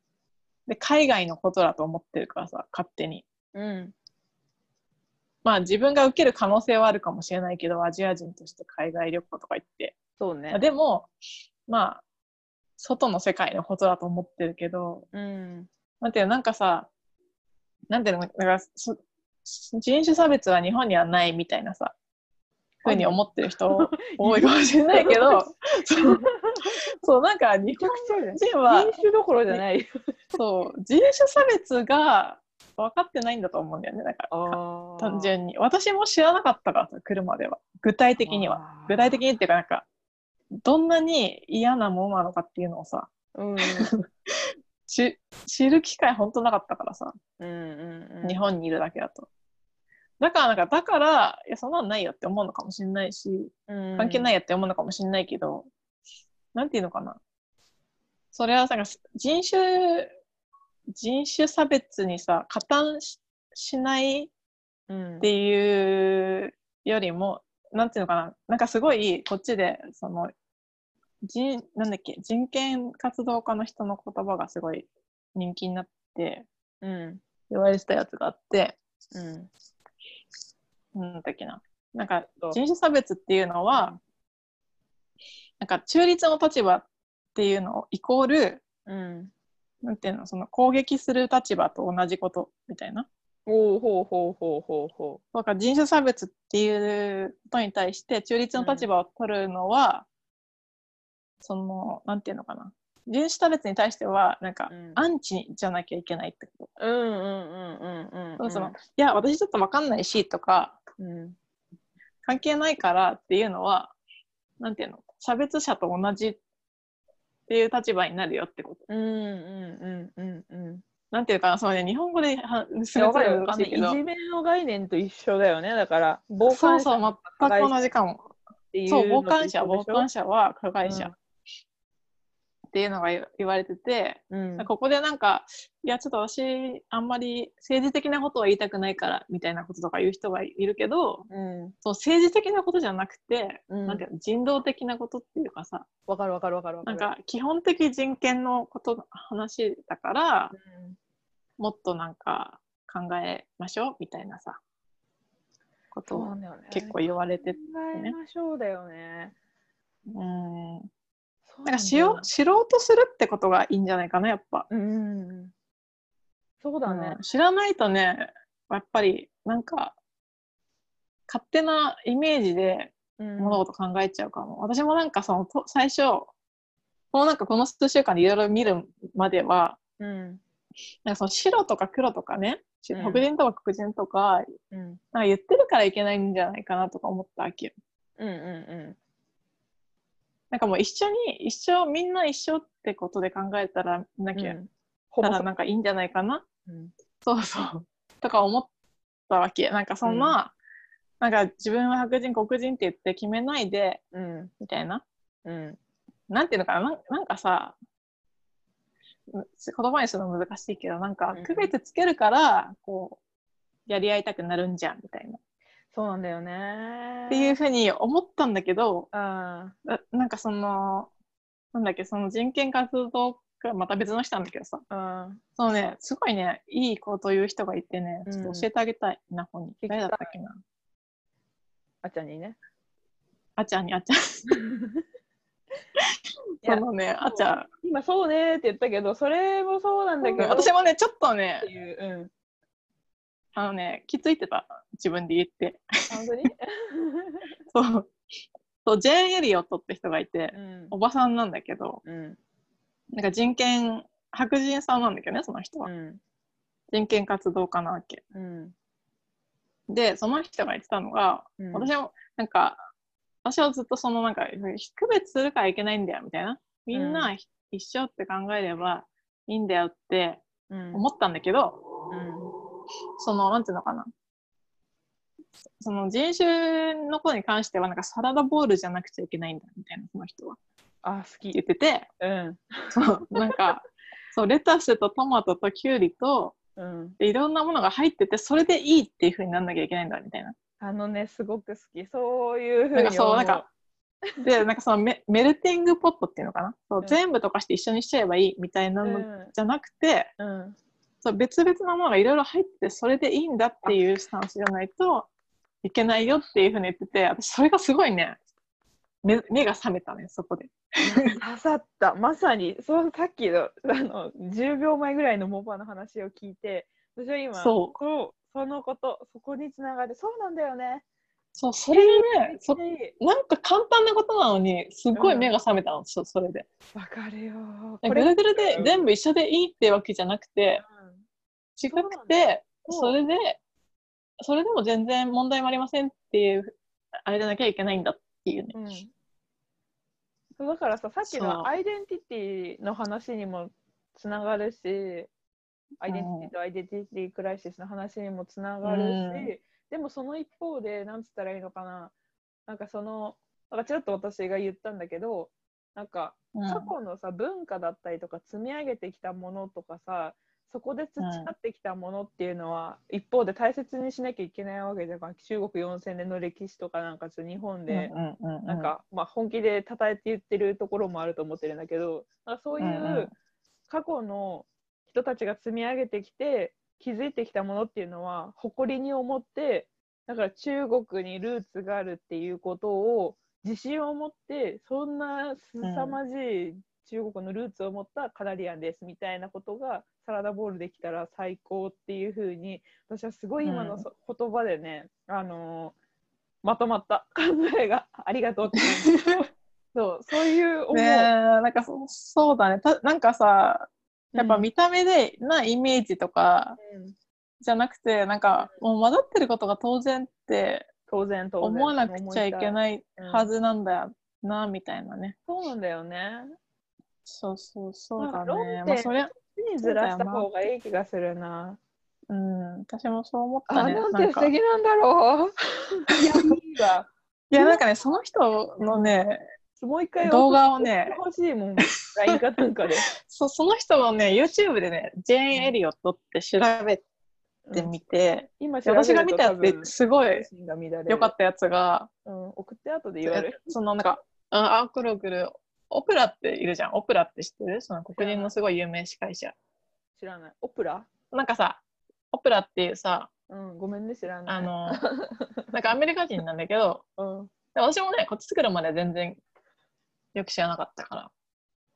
[0.69, 3.25] で、海外のことだと思ってるからさ、勝手に。
[3.53, 3.93] うん。
[5.43, 9.95] まあ自分が受ける可能性はあるかもしれないけど、アジア人として海外旅行とか行って。
[10.19, 10.57] そうね。
[10.59, 11.07] でも、
[11.67, 12.03] まあ、
[12.77, 15.67] 外の世界のことだと思ってるけど、うん。
[15.99, 16.87] なんていうの、なんかさ、
[17.89, 18.95] なんていうの、なんかそ
[19.43, 21.95] 人種差別は日本にはないみたいなさ、
[22.83, 25.43] ふうに思ってる人多いかもしれないけど、
[27.03, 27.89] そう、なんか日本
[28.39, 29.87] 人は人、種どころじゃない。
[30.35, 32.39] そう、人種差別が
[32.75, 35.57] 分かってないんだと思うんだよね、なんかあ単純に。
[35.57, 37.59] 私も知らなかったからさ、車では。
[37.81, 38.59] 具体的には。
[38.59, 39.85] は具体的にっていうか、なんか、
[40.63, 43.55] どんなに嫌なものなのかっていうのをさ、うん。
[44.87, 48.27] 知知る機会本当なかったからさ、うんうんうん。
[48.27, 49.29] 日本にいるだけだと。
[50.19, 53.29] だから、なんか、だから、いや、そんなのないよって思うのかもしれないし、
[53.67, 55.65] うん関係ないよって思うのかもしれないけど、
[56.53, 57.15] なんていうのかな。
[58.31, 58.75] それはさ、
[59.15, 60.09] 人種、
[60.87, 63.19] 人種差別にさ、加担し
[63.55, 64.31] しない
[64.87, 66.53] うんっていう
[66.85, 70.29] よりも、なんていうのかな、なんかすごいこっちで、その、
[71.23, 74.87] 人、なんだっけ、人権活動家の人の言葉がすごい
[75.35, 76.45] 人気になって
[76.81, 77.19] うん。
[77.49, 78.77] 言われてたやつがあって、
[79.13, 79.49] うん。
[81.01, 81.61] なんだっけな。
[81.93, 83.99] なんか人種差別っていうのは、
[85.59, 86.85] なんか中立の立場っ
[87.35, 89.29] ていうのをイコール、うん。
[89.81, 93.07] なんていうの、その攻撃する立場と同じことみたいな。
[93.45, 100.05] ほうほうほうほうほうほだから人種差別っていうことに対して中立の立場を取るのは、
[101.41, 102.71] その、なんていうのかな。
[103.07, 106.85] 人種差別に対しては、なんか、うんアンチじゃなきゃいけないってこう。
[106.85, 108.37] うんうんうんうんうん。
[108.37, 108.49] と。
[108.49, 111.33] そのいや、私ちょっとわかんないしとか、うん。
[112.23, 113.91] 関係ないからっていうのは、
[114.59, 116.37] なんていうの、差別者と同じっ
[117.47, 118.85] ていう立場になるよってこと。
[118.87, 120.79] うんうんうんうんうん。
[121.11, 125.75] なんていうかな、そうね、日本語ではすいやわかごいるよあのい難しいけどじ、めの概念と一緒だよね。
[125.75, 128.21] だから、傍観そうそう、者全く同じかも。
[128.87, 131.15] そう、傍観者、傍観者は加害者うん
[132.69, 135.45] っていうのが言言われてて、うんここでなんか、
[135.83, 141.73] いや、ちょっと私、あんまり政治的なことは言いたくないから、みたいなこととか言う人がいるけど、うん。
[141.79, 146.97] そう政治的なことじゃなくて、うんなんていうの、人道的なことっていうかさ、わかるわかるわかるわかる。
[146.97, 150.97] なんか、基本的人権のこと、話だから、うん
[151.59, 152.57] もっとなんか
[152.91, 154.59] 考えましょう、みたいなさ、
[155.89, 156.35] ことを。
[156.71, 157.59] 結構言われて、考
[158.01, 159.33] えましょうだよね。
[160.07, 160.91] うん、
[161.65, 164.67] なんかしよ知ろうとするってことがいいんじゃないかな、やっぱ。
[164.69, 165.49] うん。
[166.61, 167.21] そうだねうん。
[167.21, 168.17] 知らないとね、
[168.69, 169.95] やっぱりなんか、
[171.27, 174.59] 勝手なイメージでうん物事考えちゃうかも。
[174.59, 176.03] 私もなんかその、と最初、
[177.11, 180.39] このなんかこの数週間でいろいろ見るまでは、うん。
[181.03, 184.79] なんかその白とか黒とかね、しうん黒人とか黒人とか、うん。
[184.79, 187.73] なんか言ってるからいけないんじゃないかなとか思ったわけよ。
[188.19, 188.97] うんうん
[190.49, 194.37] なんかもう一緒に、一緒、みんな一緒ってことで考えたら、なうん。
[194.37, 194.69] きゃ、うん
[195.11, 196.45] たらなんかいいんじゃないかな？
[196.67, 196.89] うん
[197.21, 197.85] そうそう。
[198.21, 198.67] とか思っ
[199.27, 199.69] たわけ。
[199.69, 200.53] なんかそんな、
[201.19, 204.51] なんか自分は白人、黒人って言って決めないで、うん。
[204.59, 205.03] みたいな。
[205.43, 205.77] うん。
[206.29, 207.75] なんていうのかな、なんなんかさ、
[209.33, 213.19] う言葉にするの難しいけど、なんかうん区別つけるから、こ
[213.87, 215.37] う、やり合いたくなるんじゃん、みたいな。
[215.89, 217.27] っそうなんだよね。
[217.29, 221.09] ていうふうに思ったんだけど、あななんかその、
[221.73, 225.29] なんだっけ、その人権活動家、また別の人なんだけどさ、あ。
[225.55, 229.73] そのね、すごいね、いいこと言う人がいてね、うんちょっと教えてあげたいな、ほんに。
[229.87, 230.55] 誰だったっけな。
[232.01, 232.57] あっちゃんにね。
[233.55, 234.17] あちゃんにあちゃん。
[236.63, 237.67] そのね、あちゃん。
[237.83, 240.49] 今そうねって言ったけど、それもそうなんだけど。
[240.49, 242.31] 私もね、ちょっとねって、いう。
[243.59, 244.65] あのね、気づいてた。
[244.93, 245.79] 自分で言って。
[246.11, 246.17] うん。
[246.17, 246.43] 本当に？
[247.75, 248.09] そう。
[248.87, 252.37] そう、ジェーン・エリオットって人がいて、うんおばさんなんだけど、うん。
[253.11, 255.89] なんか人権、白人さんなんだけどね、その人は。
[255.89, 256.17] うん。
[256.93, 258.23] 人権活動家なわけ。
[258.33, 258.71] うん。
[259.89, 262.77] で、その人が言ってたのが、うん私もなんか、
[263.43, 264.47] 私はずっとそのなんか、
[264.95, 266.59] 区別するからいけないんだよみたいな。
[266.85, 267.35] みんな
[267.71, 269.05] 一緒って考えれば
[269.47, 272.48] いいんだよってうん思ったんだけど、うん
[273.19, 274.05] その、なんていうのかな。
[275.81, 280.55] その人種のことに関しては、なんかサラダボールじゃなくちゃいけないんだみたいな、その人は。
[281.01, 281.63] あ、好言っき。
[281.63, 282.57] てて、うん。
[282.89, 283.81] そう、なんか、
[284.33, 287.15] そう、レタスとトマトとキュウリと、うん。
[287.17, 290.53] でいろんなものが入ってて、それでいいっていう風になんなきゃいけないんだみたいな。
[290.79, 292.05] あのね、すごく好き。
[292.07, 293.69] そういうふうになんかそう、思なんか、
[294.45, 299.21] で、なんかそのメ メルティングポットっていうのかな、そううん全部とかして一緒にしちゃえばいいみたいなの
[299.53, 300.75] じゃなくて、うん。
[301.19, 305.27] そう別々なものがいろいろ入ってて、それでいいんだっていうスタンスじゃないと
[305.83, 308.37] いけないよっていうふうに言ってて、私それがすごいね、
[309.23, 310.67] 目目が覚めたね、そこで。
[311.39, 312.15] 刺さった。
[312.15, 320.15] まさに、そうさっきのあの10秒前ぐらいのモバの話を聞いて、私は今、そうこうそのこと、そこにつながる。
[320.15, 321.03] そうなんだよね。
[321.51, 326.65] そう、それでね、そめっちゃいいなんか簡単なことなのに、すっごい目が覚めたの、そそれで。
[326.93, 327.99] わかるよ。
[328.01, 330.98] ぐるぐるで全部一緒でいいってわけじゃなくて、うなん
[331.87, 333.59] だくて、それで、
[334.41, 336.75] それでも全然問題もありませんっていう、
[337.23, 338.73] あれじゃなきゃいけないんだっていうね。
[340.59, 340.67] うん。
[340.67, 343.71] だからさ、さっきのアイデンティティの話にも
[344.15, 344.77] つながるし、
[345.99, 349.59] アイデンティティとアイデンティティクライシスの話にもつながるし、うん。
[349.89, 352.11] でもその一方で、なんつったらいいのかな、
[352.65, 353.37] なんかその、
[353.71, 355.49] なんかちらっと私が言ったんだけど、
[355.95, 356.67] なんかうん。
[356.67, 360.33] 過去のさ、文化だったりとか積み上げてきたものとかさ
[360.71, 368.11] そこで培ってきたものっていうのは、一方で大切にしなきゃいけないわけだから中国4000年の歴史とかなんか日本で、
[368.65, 372.25] なんか、まあ、本気で称えて言ってるところもあると思ってるんだけど
[372.63, 373.29] そういう
[373.87, 374.65] 過去の
[375.07, 379.87] 人たちが積み上げてきて築いてきたものっていうのは誇りに思って
[380.27, 386.75] だから中国にルーツがあるっていうことを自信を持ってそんな凄まじい
[387.09, 396.09] 中国のルーツを持ったカナリアンですみたいなことがサラダボールできたら最高っていうふうに私はすごい今のそ言葉でね、あのー
[396.61, 397.43] まとまった 考
[397.79, 398.79] えがありがとうって
[399.95, 402.79] そうそういう思う、ねえなんかそそうだね。
[402.79, 403.89] たなんかさ
[404.33, 407.15] やっぱ見た目でなイメージとかうん。
[407.61, 411.67] じゃなくてなんかもう混ざってることが当然って当然当然。
[411.67, 415.37] 思わなくちゃいけいないはずなんだよなみたいなね。
[415.45, 416.45] そうなんだよね
[417.29, 418.83] そうそうそうだね。
[418.83, 419.29] 点まあそりゃ
[419.71, 421.77] にずらした方がいい気がするな。
[422.27, 423.93] うん私もそう思ったね。
[423.93, 426.23] あなんて素敵なんだろう。
[426.23, 427.07] いやいいわ
[427.51, 429.39] いやなんかねその人のね
[429.81, 431.15] もう一回動画をね。
[431.17, 431.75] 欲しいもん
[432.17, 432.95] LINE かなんかで。
[433.27, 436.97] そその人のね YouTube でねジェーン・エリオットって調べ
[437.73, 440.43] てみて、今で私が見たやつですごい
[441.07, 443.61] 良かっったやつがた、うん、送って後で言われる。
[443.67, 445.49] そのなんかああくるくる
[445.89, 446.91] オプラっているじゃん。
[446.93, 447.81] オプラって知ってる？
[447.81, 449.53] その黒人のすごい有名司会者。
[450.19, 450.53] 知らない。
[450.61, 451.05] オプラ？
[451.31, 451.81] なんかさ
[452.31, 454.55] オプラっていうさうんごめんね知らない。
[454.57, 454.91] あの
[455.71, 457.47] なんかアメリカ人なんだけどうん。
[457.73, 459.37] で私もねこっち来るまで全然
[460.33, 461.31] よく知らなかったから。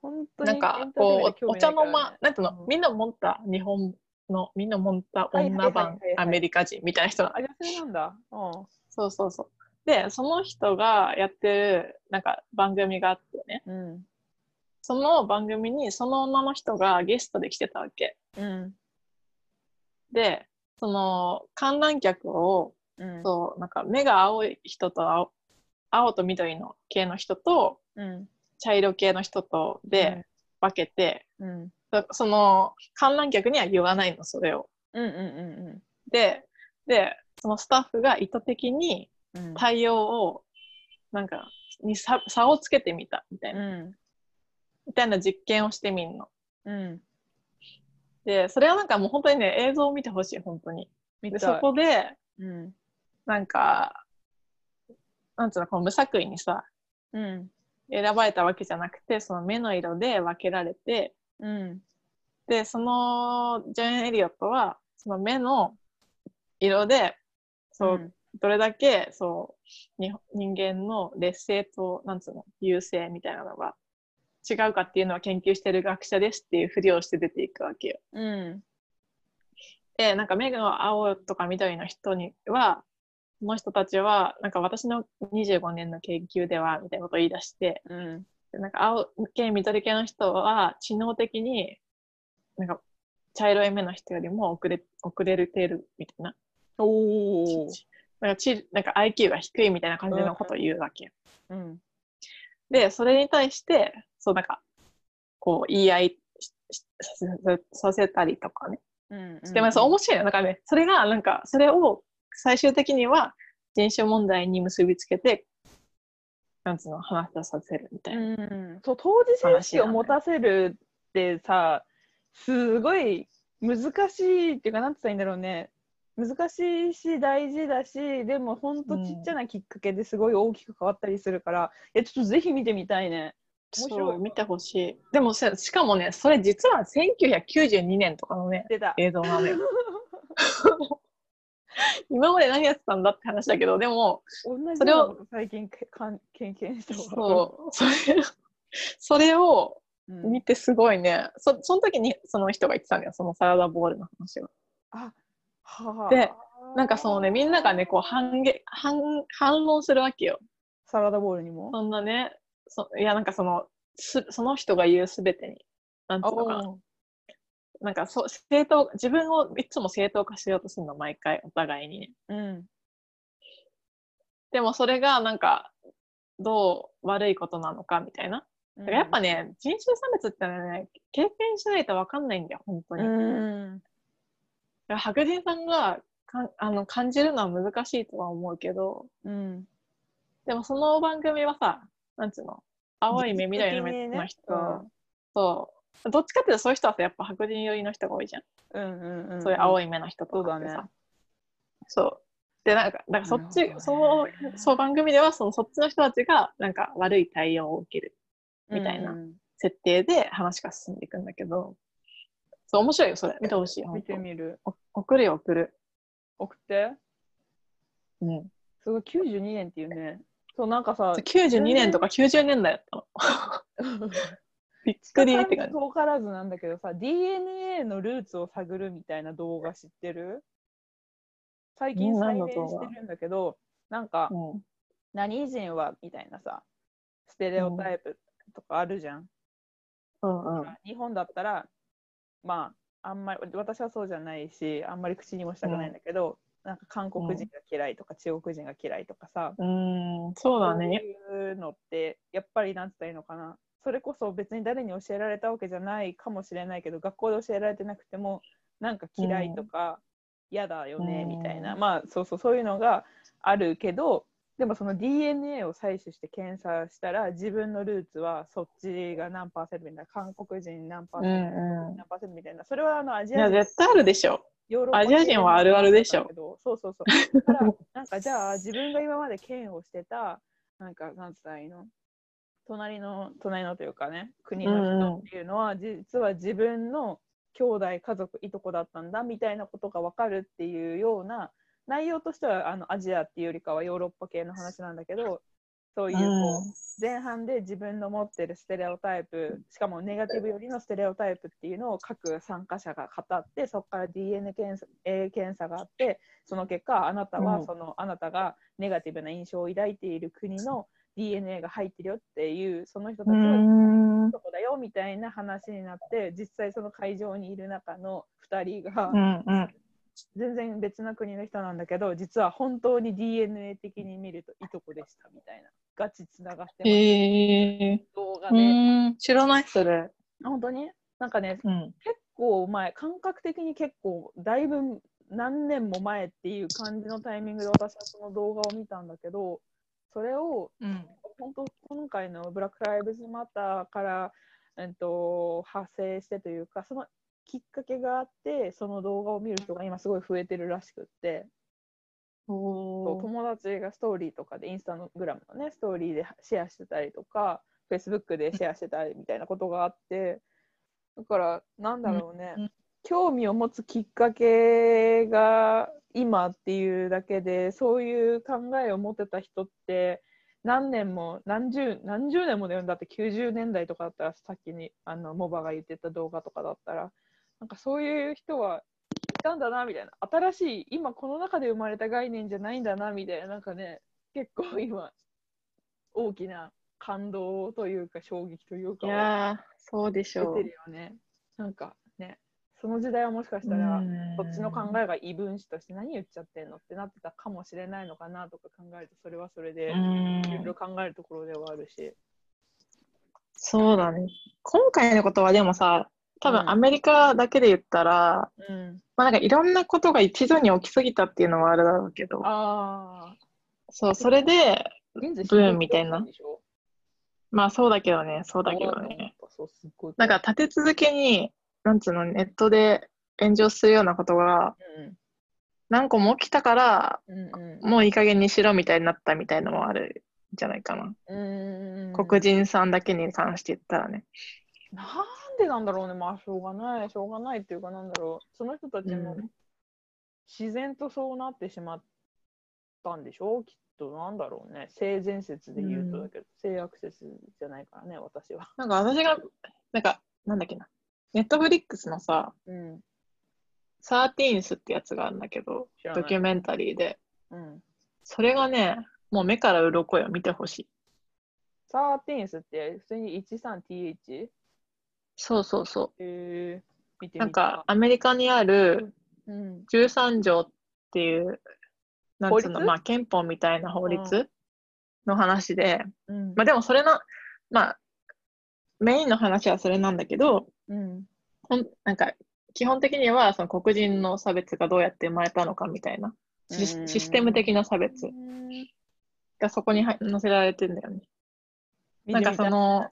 [0.01, 3.95] 本当になんかこうお茶の間なんていうの、うんみんな持った日本
[4.29, 7.25] のみんな持った女版アメリカ人みたいな人。
[7.25, 8.15] あ、女性なんだ。
[8.31, 8.51] うん。
[8.89, 14.05] そうそうそうでその人がやってるなんか番組があってねうん。
[14.81, 18.73] その番組にその女の人がゲストで来てたわけうん。
[20.11, 20.45] で
[20.79, 23.23] その観覧客をうん。
[23.23, 25.31] そうなんか目が青い人と青
[25.89, 28.27] 青と緑の系の人とうん。
[28.59, 30.25] 茶色系の人とで
[30.61, 31.69] 分けて、うん。
[31.91, 34.69] そその観覧客には言わないのそれを。
[36.09, 36.45] で
[36.87, 39.09] でそのスタッフが意図的に。
[39.55, 40.43] 対応を
[41.11, 41.49] なんか
[41.83, 43.95] に差差をつけてみたみたいな、うん。
[44.87, 46.27] みたいな実験をしてみんの。
[46.65, 47.01] うん。
[48.25, 50.89] でそれはなんかもう本当にね映像を見てほしい本当に。
[51.21, 51.55] でそ。
[51.55, 52.75] こでうん。
[53.25, 54.05] なんか
[55.37, 56.63] なんつうのこの無作為にさ
[57.13, 57.49] うん。
[57.91, 61.79] 選ばれたわけじゃなくてその目の色で分けられてうん。
[62.47, 65.75] でそのジョン・エリオットはその目の
[66.59, 67.15] 色で
[67.71, 69.55] そう、どれだけそ
[69.97, 73.75] うに人間の劣勢となんつうの優勢みたいなのが
[74.49, 77.99] 違うかっていうのを研究してる学者ですっていうふりをして出ていくわけよ。
[78.13, 78.63] うん。
[79.97, 82.83] でなんか目が青とか緑の人には
[83.39, 88.25] その人たちはなんか私の25年の研究ではみたいなことを言い出してうん。
[88.51, 91.77] でなんか青系緑系の人は知能的に
[92.57, 92.79] なんか
[93.33, 96.35] 茶色い目の人よりも遅れ遅れてるみたいな
[96.77, 97.67] おお。
[98.23, 101.11] なんかちなんか IQ が低いみたいな感じのことを言うわけよ。
[101.49, 101.77] うん。
[102.71, 104.61] で、それに対して、そうなんか、
[105.39, 106.17] こう言い合い
[107.73, 108.79] させたりとかね。
[109.09, 109.41] うん。
[109.41, 110.23] でもそう面白いよ。
[110.23, 112.01] なんかね、それがなんか、それを
[112.31, 113.35] 最終的には
[113.75, 115.45] 人種問題に結びつけて、
[116.63, 118.21] なんつうの、話させるみたいな。
[118.21, 121.83] うん、そう当事者意識を持たせるってさ、
[122.31, 123.27] すごい
[123.59, 125.69] 難しいっていうかなんて言ったらいいんだろうね
[126.15, 126.59] 難し
[126.89, 133.35] いし大事だしでもほんとちっちゃなきっかけですごい大きく変わったりするから、いやちょっとぜひ見てみたいね。
[133.75, 134.99] 面白いそう、見てほしい。
[135.11, 138.65] でもさしかもね、それ実は1992年とかのね。
[138.97, 139.57] 映像なのよ。
[142.09, 147.91] 今まで何やってたんだって話だけど、でも、同じそれを最近けかん経験したわそう、それ、
[148.99, 154.49] それをうん見てすごいね、そその時にその人が言ってたんだよ、そのサラダボールの話は
[154.91, 155.13] あ
[156.09, 156.31] で
[156.75, 158.95] なんかそのね、みんながね、こう反撃反
[159.29, 160.39] 反論するわけよ。
[160.85, 161.71] サラダボールにも？
[161.71, 162.35] そんなね、
[162.67, 165.65] そいや、なんかその、すその人が言うすべてに、
[166.07, 166.75] なんつうのかな。
[167.81, 172.09] なんかそう正当、自分をいつも正当化しようとするの、毎回、お互いにね。
[172.29, 172.65] うん
[174.51, 175.71] でもそれがなんか、
[176.39, 178.45] どう悪いことなのかみたいな。
[178.77, 183.03] だからやっぱね、人種差別ってね、経験しないと分かんないんだよ、本当に。
[183.03, 183.92] うんら
[184.97, 189.65] 白人さんがかんあの感じるのは難しいとは思うけど、うん
[190.45, 191.81] でもその番組はさ、
[192.17, 192.63] なんつうの、
[192.99, 194.53] 青い目、緑の目ねの人、う
[194.85, 194.91] ん
[195.33, 195.73] そ
[196.05, 198.43] う、どっちかっていうとそういう人はさ、やっぱ白人寄りの人が多いじゃん。
[198.73, 200.89] うんうんうんそういう青いい目の人とかってさ。
[201.87, 202.17] そうだね。
[202.63, 203.75] で、なんか、なんかそっち、ね。
[203.77, 208.17] そう、そう番組では、そのそっちの人たちが、なんか悪い対応を受ける
[208.69, 209.15] みたいな
[209.57, 211.75] 設定で話が進んでいくんだけど、
[212.73, 213.37] そう、面白いよ、それ。
[213.39, 215.75] 見てほしい、本見て当みるお送るよ、送る。
[216.39, 216.91] 送って
[218.21, 218.51] うん。
[218.81, 220.19] すごい92年っていうね
[220.55, 223.05] そうなんかさ92年とか90年代だっ
[223.77, 224.09] たの。
[224.85, 225.73] びっくりって感じ。
[225.73, 230.43] 遠からずなんだけどさ DNA のルーツを探るみたいな動画知ってる？
[231.75, 233.57] 最近うん再何の動画燃してるんだけど
[233.89, 234.61] なんかうん。
[235.13, 236.63] 何人はみたいなさ
[237.27, 238.17] ステレオタイプ
[238.55, 239.29] とかあるじゃん、
[240.23, 240.77] うんうん。
[240.83, 241.67] 日本だったら
[242.43, 249.65] まああんまり私はそうじゃないしあんまり口にもしたくないんだけど、なんか韓国人が嫌いとか中国人が嫌いとかさ、うー
[250.31, 250.95] ん、そうだね。
[250.97, 253.57] いうのってやっぱりなんて言ったらいいのかな。
[253.83, 258.41] それこそ別に誰に教えられたわけじゃないかもしれないけど学校で教えられてなくても
[258.79, 259.99] なんか嫌いとか
[260.51, 263.03] 嫌だよねうんみたいな、まあそうそうそういうのが
[263.41, 264.25] あるけど
[264.59, 273.37] でもその DNA を採取して検査したら自分のルーツはそっちが何パーセントみたいな韓国人何パーうセント、んう何パーセントみたいなそれはあのアジん。
[273.37, 274.45] いや、ア人絶対あるでしょ。
[274.69, 276.31] ヨーロッパアジア人はあるあるでしょ
[276.63, 277.07] そうそうそう。
[277.33, 280.39] だから、なんかじゃあ自分が今まで嫌悪してた、
[280.79, 281.87] なんか、なんつったらいいの？
[282.67, 287.19] 隣の、隣のというかね、国の人っていうのは、実は自分の
[287.55, 291.51] 兄弟、家族、いとこだったんだみたいなことが分かるっていうような、
[291.87, 295.41] 内容としてはあのアジアっていうよりかはヨーロッパ系の話なんだけど、
[295.95, 314.31] そういうこう、前半で自分の持ってるステレオタイプしかもネガティブよりのステレオタイプっていうのを各参加者が語ってそこから DNA 検査 A 検査があってその結果あなたうんはその、あなたがネガティブな印象を抱いている国の DNA が入ってるよっていうその人たちうはん。
[314.31, 319.11] そこだよみたいな話になって実際その会場にいる中の2人が。
[320.35, 327.93] 全然別な国の人なんだけど実は本当に DNA 的に見るといとこでしたみたいなガチつながってます、へえ。
[327.95, 328.49] う動画
[329.17, 330.09] 知らない、それ。
[330.43, 330.89] 本当に？
[331.19, 331.93] なんかねうん。
[332.03, 339.61] 結構前感覚的に結構だいぶ何年も前っていう感じのタイミングで私はその動画を見たんだけど
[340.13, 341.05] それをうん。
[341.39, 344.31] 本当今回のブラック・ライブズ・マターから、
[344.77, 347.05] えっと、派生してというかその
[347.45, 351.47] きっかけがあってその動画を見る人が今すごい増えてるらしくって。
[352.47, 353.21] おー。
[353.21, 360.41] 友達がストーリーとかでインスタグラムのねストーリーでシェアしてたりとかフェイスブックでシェアしてたりみたいなことがあって。
[361.15, 362.71] だからなんだろうね、うん
[363.03, 370.23] 興味を持つきっかけが今っていうだけでそういう考えを持ってた人って
[370.63, 372.83] 何年も何十何十年もだよ。
[372.83, 377.11] だって90年代とかだったらさっきにあのモバが言ってた動画とかだったら
[377.63, 378.81] なんかそういう人は
[379.39, 384.01] いたんだなみたいな新しい今この中で生まれた概念じゃないんだなみたいななんかね
[384.33, 385.11] 結構今
[386.13, 390.69] 大きな感動というか衝撃というかいやー、そうでしょう出て。
[390.71, 391.15] るよね
[391.55, 392.37] なんかね
[392.81, 402.13] その時代はもしかしたら、うんこっちの考えが異分子として何言っちゃってんのってなってたかもしれないのかなとか考えるとそれはそれでうんいろいろ考えるところではあるし。
[403.53, 404.27] そうだね。
[404.63, 406.09] 今回のことはでもさ、
[406.43, 406.55] 多うん。
[406.55, 413.35] 分アメリカだけで言ったら、うん、まあなんかいろんなことが一度に起きすぎたっていうのはあるだろうけど、ああ、
[413.89, 414.83] そう、それで、
[415.15, 416.25] ブームみたいな。
[417.51, 419.35] まあそうだけどね、そうだけどね。
[420.17, 421.51] なんか立て続けに、
[421.83, 425.13] なんつうの、ネットで炎上するようなことがうん。
[425.89, 430.23] 何個も起きたから、うんもういい加減にしろみたいになったみたいのもある
[430.53, 431.13] んじゃないかな。
[431.27, 434.23] うんうん黒人さんだけに関して言ったらね。
[434.91, 435.05] なん
[435.57, 439.49] でなんだろうね、まあしょうがない、しょうがないっていうかなんだろう、その人たちもうん
[440.45, 442.03] 自然とそうなってしまっ
[443.03, 443.59] たんでしょ？
[443.59, 447.25] う、きっとなんだろうね、性善説で言うとだけど、性悪説
[447.59, 448.69] じゃないからね、私は。
[448.75, 449.37] なんか私が、
[449.93, 450.89] なんか、なんだっけな。
[451.33, 452.99] ネットフリックスのさ、うん、
[454.01, 457.17] サーティーンスってやつがあるんだけど、知らないドキュメンタリーで。
[457.49, 457.79] うん。
[458.25, 458.97] それがね、
[459.31, 460.87] もう目から鱗よ、見てほしい。
[461.87, 464.49] サーティーンスって普通に 13th?
[465.35, 466.83] そうそうそえー、
[467.21, 467.41] 見てう。
[467.41, 469.13] なんか、アメリカにある
[469.47, 470.67] うん、13条っ
[471.11, 471.59] ていう、
[472.39, 474.49] なんつうの、まあ憲法みたいな法律
[475.25, 476.53] の話で、うん。
[476.55, 477.19] まあでもそれの、
[477.69, 477.99] まあ、
[478.99, 481.23] メインの話はそれなんだけど、うん。
[481.63, 482.33] ほんなんか、
[482.73, 486.33] 基本的にはその黒人の差別がどうやって生まれたのかみたいな、
[486.69, 488.87] システム的な差別うん。
[489.59, 491.21] がそこに入載せられてんだよね。
[492.25, 493.09] なんかその、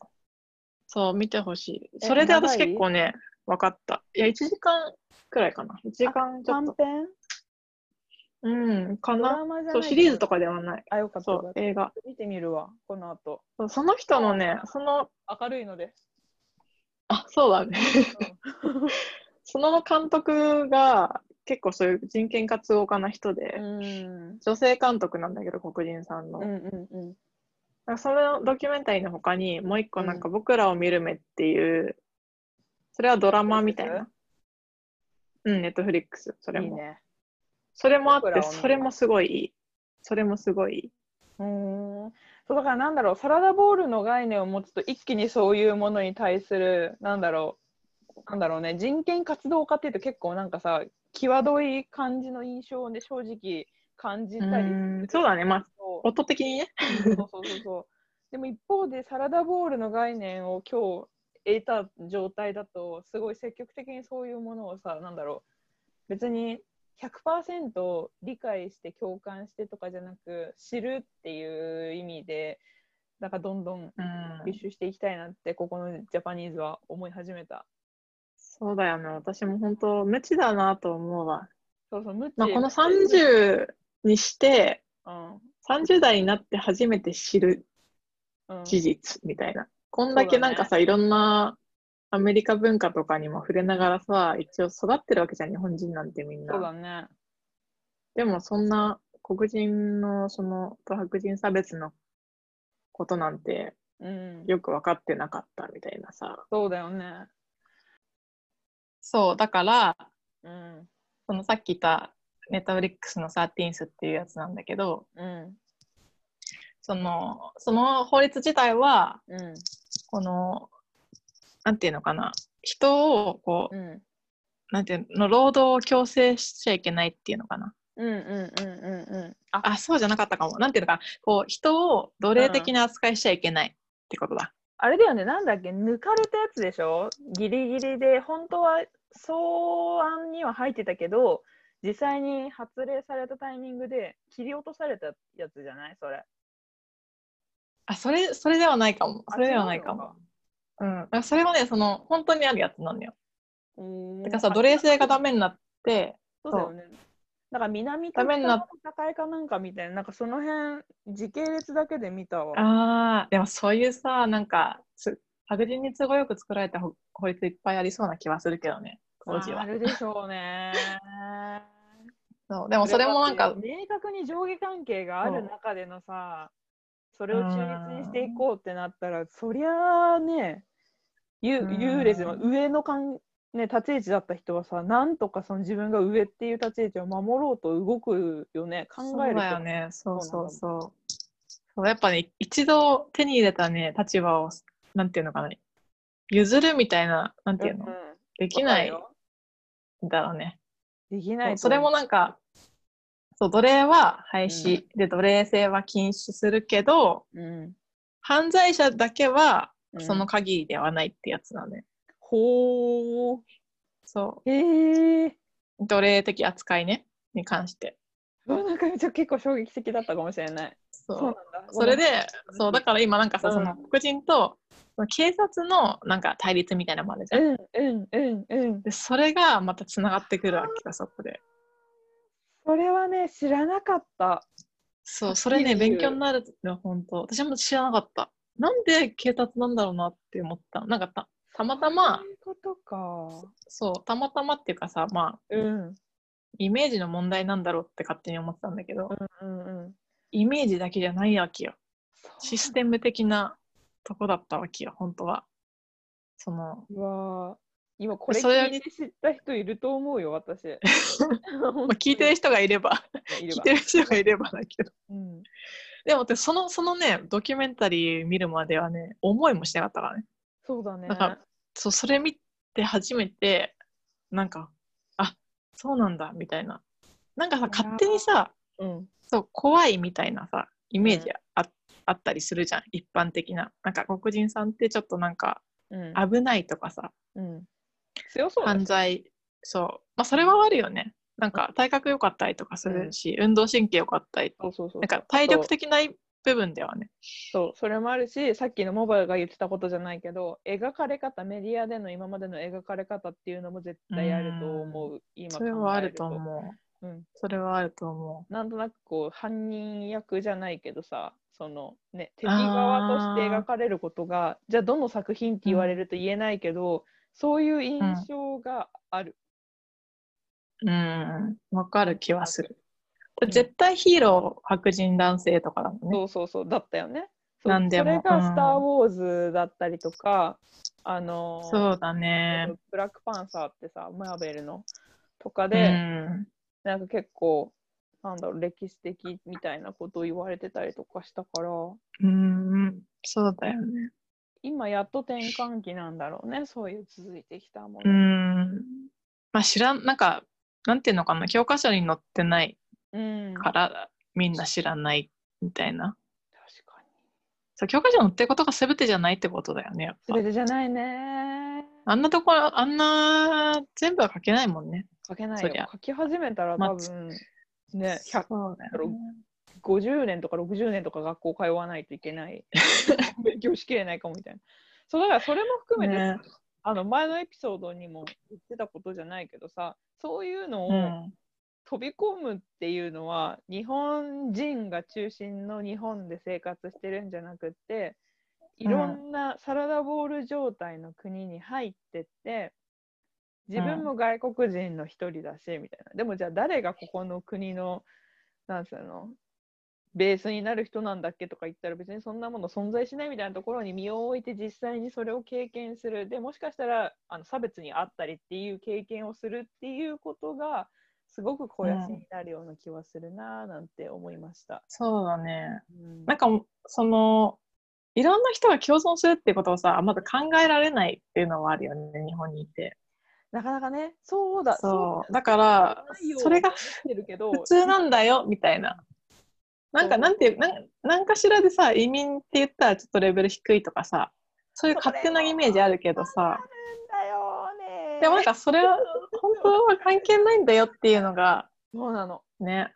[0.94, 1.90] そう、見てほしい。
[2.04, 3.14] えそれで私結構ね、
[3.48, 4.04] 分かった。
[4.14, 4.94] いや、1時間
[5.30, 5.80] くらいかな。
[5.86, 6.74] 1時間ちょっと。
[6.74, 7.08] 短編？
[8.44, 9.46] うん、かドな。
[9.72, 10.84] そう、シリーズとかではない。
[10.90, 11.52] あ、よかったそう。
[11.56, 11.94] 映画。
[12.06, 13.42] 見てみるわ、この後。
[13.58, 15.94] そうその人のね、その、明るいので。
[17.08, 17.80] あ、そうだね。
[19.46, 24.40] その監督が結構そういう人権活動家な人で、うん。
[24.42, 26.40] 女性監督なんだけど、黒人さんの。
[26.40, 27.16] うんうんうん。
[27.98, 31.96] そのドキュメンタリーの他にもう一個なんか僕らを見る目っていう、
[32.94, 34.08] それはドラマみたいな。
[35.44, 36.68] うん、ネットフリックス、それも。
[36.68, 37.00] いいね。
[37.74, 39.54] それもあって、それもすごいいい。
[40.04, 40.92] それもすごいいい。
[41.40, 42.14] うーん。
[42.48, 47.58] そうだからなんだろう、サラダボールの概念を持つと一気にそういうものに対する、なんだろ
[48.16, 53.68] う、なんだろうね、人権活動家っていうと結構なんかさ、際どい感じの印象で正直
[54.02, 54.66] 感じたり
[55.10, 55.68] そうだね、まあ、
[56.04, 56.68] 音的にね。
[57.04, 57.86] そうそうそうそう。
[58.32, 65.44] でも一方でサラダボールの概念を今日得た状態だとすごい積極的にそういうものをさなんだろ
[66.08, 66.60] う別に
[67.02, 72.60] 100%理解して共感してとかじゃなく知るっていう意味で
[73.20, 77.66] なんかどんどんうん吸収していきたいなってここのジャパニーズは思い始めた。
[78.38, 79.08] そうだよね。
[79.10, 81.48] 私も本当、無知だなと思うわ。
[81.92, 83.68] そうそう無知まあ、この30
[84.04, 87.66] にして、うん30代になって初めて知る
[88.50, 89.68] うん事実みたいな。
[89.90, 91.58] こんだけなんかさ、いろんな
[92.10, 96.54] アメリカ文化とかにも触れながらさ、一応育ってるわけじゃん、日本人なんてみんな。
[96.54, 97.08] そうだね。
[98.16, 101.94] でもそんな黒人のその白人差別の
[102.92, 104.46] ことなんてうん。
[104.48, 106.44] よく分かってなかったみたいなさ。
[106.52, 107.28] そうだよね。
[109.00, 109.98] そう、だから、
[110.44, 110.88] うん。
[111.28, 112.14] そのさっき言った
[112.52, 115.54] ネットフリックスのサーティーンスっていうやつなんだけど、うん。
[116.82, 119.54] その、その法律自体は、うん。
[120.08, 120.70] この、
[121.64, 124.02] なんていうのかな、人を、こう、うん。
[124.72, 127.74] なんていうの、労働を強制しちゃいけないっていうのかな。
[127.96, 129.38] うんうんうんうんうん。
[129.52, 130.60] あ、あ、そうじゃなかったかも。
[130.60, 133.74] なんていうのかな、こう、人を奴隷的な扱いしちゃいけないっ
[134.10, 134.54] てことだ。
[134.78, 138.84] あれだよね、なんだっけ、抜かれたやつでしょギリギリで、本当は
[139.14, 139.34] 草
[140.04, 141.44] 案には入ってたけど、
[141.84, 145.98] 実際に発令されたタイミングで切り落とされたやつじゃない？
[146.00, 146.24] それ。
[147.88, 149.24] あ、それ、それではないかも。
[149.28, 150.16] あそれではないかも。
[150.80, 151.00] うん。
[151.02, 153.14] だからそれはね、その、本当にあるやつなのよ。
[153.78, 154.30] 違うのか。
[154.30, 156.84] だからさ、奴隷制がダメになって、そうだよね。
[157.52, 162.58] だから南と北の戦いかなんかみたいな、なんかその辺、時系列だけで見たわ。
[162.58, 169.62] ああ、でもそういうさ、なんか、つ白人に都合よく作られた法法律いっぱいありそうな気はするけどね、当時は。
[169.62, 170.74] あるでしょうね。
[172.50, 176.52] そうでもそれもなんか、明確に上下関係がある中でのさ、
[177.14, 180.66] それを中立にしていこうってなったら、そりゃあね、
[181.42, 183.20] 優劣の上のかん、
[183.54, 190.92] ね、立ち位置だった人はさ、なんとかその自分が上っていう立ち位置を守ろうと動くよね、考えるよね、そうそうそう
[191.76, 191.88] そう。
[191.88, 194.50] やっぱね、一度手に入れたね、立場を、
[194.94, 195.50] なんていうのかな、
[196.30, 197.98] 譲るみたいな、なんていうの、うんうん。
[198.38, 198.92] できない
[200.04, 200.60] だろうね。
[201.10, 202.38] できないとそれもなんか、
[203.38, 207.74] そう、奴隷は廃止、で、奴隷制は禁止するけど、うん。
[208.22, 211.84] 犯罪者だけはうんその限りではないってやつなのね。
[212.20, 213.40] ほー。
[214.06, 215.28] そへえ。
[215.28, 215.36] う。
[215.80, 217.98] 奴隷的扱いね、に関して。
[218.46, 220.78] なんかちゃ結構衝撃的だったかもしれない。
[220.92, 221.36] そう。
[221.72, 222.04] それで、
[222.52, 224.58] そう、だから今なんかさ、うんその黒人と
[225.16, 227.44] 警察のなんか対立みたいなのもあるじゃん。
[227.44, 228.82] うんうんうんうん。
[228.82, 231.40] で、それがまたつながってくるわけよ、そこで。
[232.66, 234.44] それはね、知らなかった。
[235.04, 238.32] そう、それね、勉強になるよ、本当私も知らなかった。
[238.58, 240.86] なんで警察なんだろうなって思った。
[240.86, 242.22] なんかたたまたま。
[243.68, 245.96] そう、たまたまっていうかさ、まあ、うん。
[246.58, 249.10] イメージの問題なんだろうって勝手に思ってたんだけど、
[249.42, 249.94] うんうんうん。
[250.32, 251.74] イメージだけじゃないわけよ。
[252.40, 252.92] システム。
[252.92, 253.56] ム的な
[254.04, 255.46] とこだったわけよ、本当は。
[256.38, 257.56] その、うわー
[258.00, 260.64] 今これ聞いて知った人いると思うよ、私。
[261.62, 263.04] まあ、聞いてる人がいれば、
[263.40, 264.92] 聞いてる人がいればだけど。
[265.10, 265.44] うん。
[266.04, 270.26] でも、その、そのね、ドキュメンタリー見るまではね、思いもしなかったからね。
[270.64, 271.08] そうだね。
[271.08, 271.38] だから
[271.76, 272.40] そう、それ見
[272.74, 273.76] て初めて、
[274.32, 274.70] なんか、あ、
[275.82, 276.80] そうなんだ、みたいな。
[277.36, 279.08] なんかさ、勝手にさ、うん。
[279.24, 281.66] そう、怖いみたいなさ、イメージあ,、
[282.06, 283.72] あったりするじゃん、一般的な。
[283.82, 286.14] なんか黒人さんってちょっとなんかうん。
[286.32, 287.64] 危ないとかさ、うん。
[288.30, 289.26] 強そう犯罪、
[289.64, 289.86] そう。
[290.16, 291.16] まあ、それはあるよね。
[291.38, 294.54] なんか体格良かったりとかするし、運動神経良かったり。
[294.60, 295.98] なんか体力的な
[296.44, 297.10] 部分ではね。
[297.22, 305.22] そう、それもあるし、さっきのモバイルが言ってたことじゃないけど、描かれ方、メディアでの今までの描かれ方っていうのも絶対あると思う。
[305.36, 306.34] 今それはあるとう。
[306.34, 307.08] 思う。
[307.08, 307.24] うん。
[307.36, 319.36] それはあると思なんとなくこう、犯人役じゃないけどさ、そのね、敵側として描かれることが、じゃあどの作品って言われると言えないけど、そういう印象がある。
[320.82, 320.90] う。
[320.90, 322.78] うん、わかる気はする。
[323.48, 326.18] 絶対ヒーロー白人男性とかだもんね。
[326.18, 327.30] そうそうそう、だったよね。
[327.64, 330.60] なんでもそれがうんスター・ウォーズだったりとか、
[331.04, 332.76] あのーそうだね。
[332.92, 334.86] ブラックパンサーってさ、マーベルの
[335.40, 336.48] とかうで、ん。
[336.84, 337.74] なんか結構、
[338.24, 341.70] なんだろう、歴史的みたいなことを言われてたりとかしたから、
[342.20, 344.12] うん、そうだよね。
[344.64, 348.10] 今やっと転換期なんだろうね、そういう続いてきたもうの。
[348.10, 349.10] ん。
[349.52, 350.44] まあ知らん、なんか、
[350.86, 352.78] なんていうのかな、教科書に載ってない
[353.12, 355.30] からみんな知らない
[355.62, 356.16] みたいな。
[356.86, 357.08] かに。
[357.76, 361.86] そう教科書に載ってることが全てじゃないってことだよね、やっぱすべてじゃないね。
[362.06, 365.08] あんなところ、あんな全部は書けないもんね。
[365.28, 365.64] 書けない。
[365.64, 367.30] よ書き始めたらまあ多分、
[367.94, 369.18] ね、100そうだよね。
[369.82, 372.64] 50年とか60年とか学校通わないといけない。
[373.44, 374.60] 勉強しきれないかもみたいな。
[375.08, 376.38] そうだからそれも含めて、ね
[376.84, 381.34] あの前のエピソードにも言ってたことじゃないけどさ、そういうのをうん。
[381.86, 388.16] 飛び込むっていうのは、日本人が中心の日本で生活してるんじゃなくて、
[388.78, 392.74] いろんなサラダボール状態の国に入ってって、
[393.68, 396.12] 自分も外国人の一人だし、みたいな。
[396.16, 398.04] でもじゃあ誰がここの国の、
[398.68, 399.30] なんつうの、
[400.14, 406.28] ベースになる人なんだっけとか言ったら別にそんなもの存在しないみたいなところに身を置いて実際にそれを経験する。
[406.28, 410.90] でもしかしたらあの差別にあったりっていう経験をするっていうことが
[411.32, 414.84] すごく肥やしになるような気はするなぁなんて思いました。
[414.88, 415.82] そうだね。
[415.92, 416.48] うんなんか、
[416.86, 417.58] その、
[418.16, 422.98] いろんな人が共存するってことをさ、まだ考えられないっていうのはあるよね、日本にいて。
[423.52, 425.34] なかなかね、そうだ、そう。
[425.34, 426.06] だから、
[426.38, 428.98] それが普通なんだよ、みたいな。
[429.94, 434.32] なんか、なんていう、なんなんかしらでさ、移民って言ったらちょっとレベル低いとかさ、
[434.74, 436.60] そういう勝手なイメージあるけどさ、
[438.22, 438.98] でもなんかそれは
[439.42, 442.42] 本当は関係ないんだよっていうのがそうなの。
[442.60, 442.94] ね。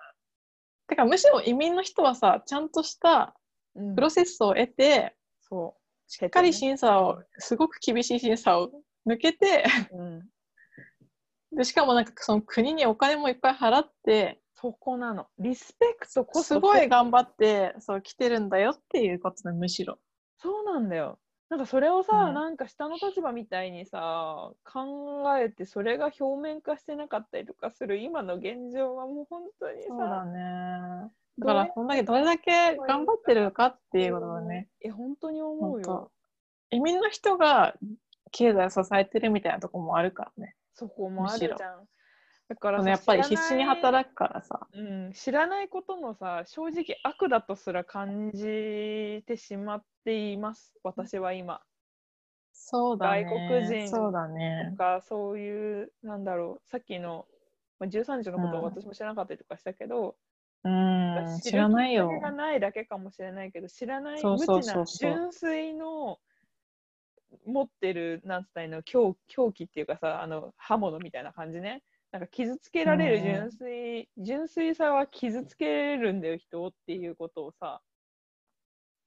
[0.88, 3.36] てかむしろ移民の人はさ、ちゃんとした
[3.76, 5.82] うんプロセスを得て、そう。
[6.08, 8.72] しっかり審査を、すごく厳しい審査を
[9.08, 10.30] 抜けて、うん、
[11.52, 15.28] でしかもなんかその国にお金もいっぱい払って、そこなの。
[15.40, 19.98] リスペクトこそすごい頑張ってそう来てるんだよっていうことでむしろ。
[20.38, 21.20] そうなんだよ。
[21.50, 31.12] なんかそれをさ、うんなんか下の立場みたいにさ、考えてそれが表面化してなかったりとかする今の現状はもう本当にそうださ、ね。
[31.38, 34.70] だからこんだけどれだけ頑張ってるかっていうことだね。
[34.84, 36.12] いや、本当に思うよ。
[36.72, 37.76] 移民の人が
[38.32, 40.56] 経済を支えてるみたいなとこもあるからね。
[40.74, 41.88] そこもあるじゃん。
[42.48, 44.68] だからさやっぱり必死に働くからさ。
[44.74, 51.62] うん、知らないことのさ正直悪だとすら感じてしまっています私は今
[52.54, 53.24] そうだね。
[53.24, 54.78] 外国人そうだねと。
[54.78, 57.26] かそういうなんだろうさっきの、
[57.80, 60.16] まあ、13時のことをうん私も知らなかったりとかしたけど、
[60.64, 62.22] うん、知知らないよるきっ。
[62.22, 66.20] かけがないだけかもしれないけど知らない無知な純粋の
[67.46, 71.84] 持ってるなんつったらいいの狂狂気っていうかさあの刃物みたいな感じね
[72.16, 77.82] なんか傷つけられる純粋、純粋さは傷つけるんだよ人をっていうことをさ。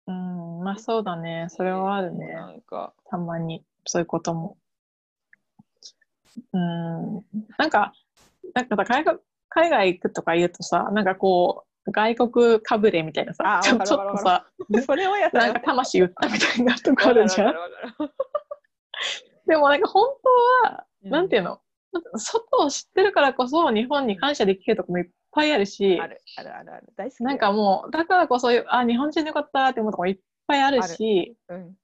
[0.07, 1.49] うん、まあそうだね。
[1.49, 2.33] それはあるね。
[2.33, 2.95] なんか。
[3.11, 4.57] たまに、そういうことも。
[6.53, 7.15] うん、
[7.59, 7.93] なんか、
[8.55, 14.47] なんか海外海外行くとか言うとさ、なんかこう、外国かぶれみたいなさ、ちょっとさ、
[14.87, 17.55] それをやったらなんか魂売ったみたいなとこあるじゃん。
[19.49, 20.09] でもなんか本
[20.63, 21.61] 当は、るなんていうの、
[22.17, 26.73] 外を知ってるからこそ日本に感謝できるとこもいっぱいあるし、あるあるある。
[26.75, 31.77] ある大好きなんかもう、だからこそ、あ、日本人でよかったって思うとこもいっぱいあるし、うん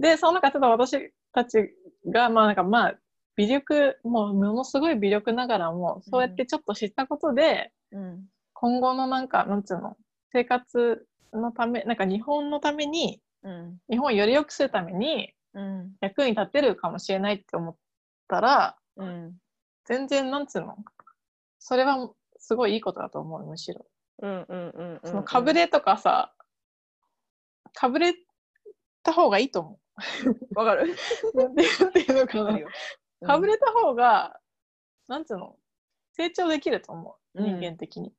[0.00, 1.74] で、その中、ちょっと私たち
[2.06, 2.94] が、まあなんかまあ、
[3.36, 8.24] 微力、もうものすごい微力ながらも、そうやってちょっと知ったことで、うん。
[8.54, 9.96] 今後のなんか、なんつうの、
[10.32, 13.78] 生活のため、なんか日本のために、うん。
[13.90, 15.92] 日本をより良くするためにうん。
[16.00, 17.76] 役に立てるかもしれないって思っ
[18.28, 19.40] たら、うん
[19.84, 20.76] 全然、なんつうの、
[21.58, 23.86] それはすごいいいことだと思う、むしろ。
[24.22, 26.34] うんうんうんそのかぶれとかさ、
[27.74, 28.14] かぶれ
[29.02, 29.80] た方がいいと思
[30.54, 30.94] わかる
[31.34, 31.36] う。
[31.36, 31.62] なんて
[32.08, 32.44] うのかな。
[32.44, 32.68] わかるよ
[33.26, 34.38] かぶれた方が、
[35.08, 35.56] なんつうの、
[36.12, 38.12] 成長できると思う、うん人間的に。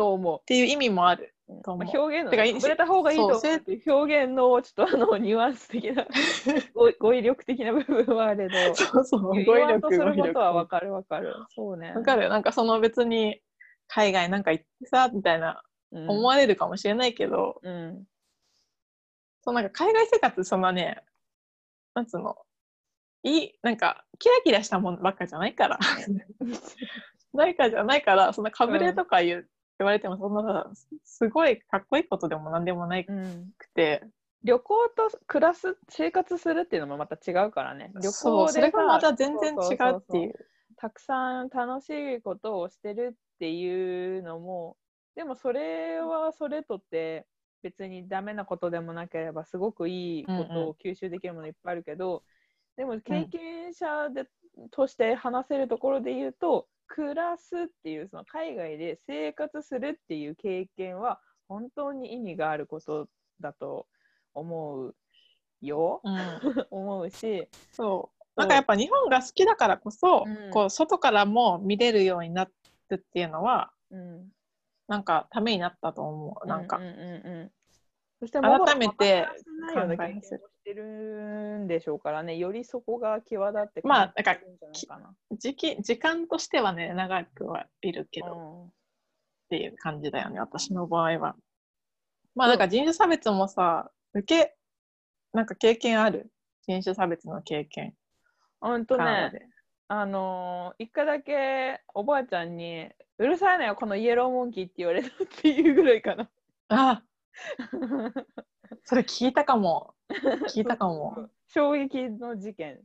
[0.00, 1.34] っそう思ていう意味もある。
[1.48, 1.62] う。
[1.62, 6.06] と思うまあ、表現のね、かぶれた方がいいと思うていう表現のちょっとあのニュアンス的な
[6.74, 10.16] 語語彙力的な部分はあれど、そうそう、言語彙力、わんとする。
[10.16, 11.34] ことはわわかるわかる。
[11.54, 11.94] そうね。
[12.04, 13.40] かるなんかその別に、
[13.88, 18.04] 海外なんか行ってさ、みたいなうん思われるかもしれないけど、うん。
[19.42, 21.02] そのなんか海外生活、そんなね、
[21.94, 22.36] なんつうの、
[23.22, 25.78] いい、なんか、キラキラしたものばっかじゃないから。
[27.34, 29.50] ないからじゃないから、そんなかぶれとか言う、
[29.80, 30.70] 言われても、そんなさ、
[31.04, 34.02] すごいかっこいいことでもなんでもないうん、くて、
[34.42, 37.92] 旅行と暮らす生活するっていうのもまた違うからね。
[37.94, 40.34] 旅行でそれがさまた全然違そうっていう。
[40.76, 44.76] たくさん楽しいことをしてるっていうのも
[45.14, 47.26] でもそれはそれとって
[47.62, 52.22] 別にダメなことでもなければすごくいいこうんうんとを吸収できるものいっぱいあるけど、
[52.78, 54.24] でも経験者で、
[54.70, 63.08] として話せるところで言うと暮らすっていうその海外で生活するっていう経験は本当に意味があること
[63.40, 63.86] だと
[64.34, 64.94] 思う
[65.62, 66.16] よ、うん、
[66.70, 68.40] 思うし、そう。
[68.40, 70.50] なんかやっぱ日本が好きだからこそ、うん。
[70.50, 72.46] こう外からも見れるようにな
[72.88, 74.28] るっていうのは、うん、
[74.88, 76.46] なんかためになったと思う。
[76.46, 76.78] なんか。
[76.78, 77.52] う、んうんうんうん。
[78.20, 79.26] そして改めて
[79.60, 79.88] ないよう
[80.74, 84.34] な経験をしてるんでしょうからね、よりそこが際立ってまあないか
[84.98, 85.14] な。
[85.38, 88.30] 時期時間としてはね、長くはいるけど、っ
[88.64, 88.72] うん
[89.50, 91.36] ていう感じだよね、私の場合は。
[92.36, 94.56] まあなんか人種差別もさ、受け、
[95.32, 96.30] なんか経験ある？
[96.62, 97.94] 人種差別の経験。
[98.60, 99.32] ほんとね。
[99.88, 106.30] あのー一回だけおばあちゃんに、うるさいのよ、このイエローモンキーって言われたっていうぐらいかな。
[106.68, 107.02] あ、
[108.84, 109.94] それ聞いたかも。
[110.48, 111.28] 聞いたかも。
[111.48, 112.80] 衝撃の事件。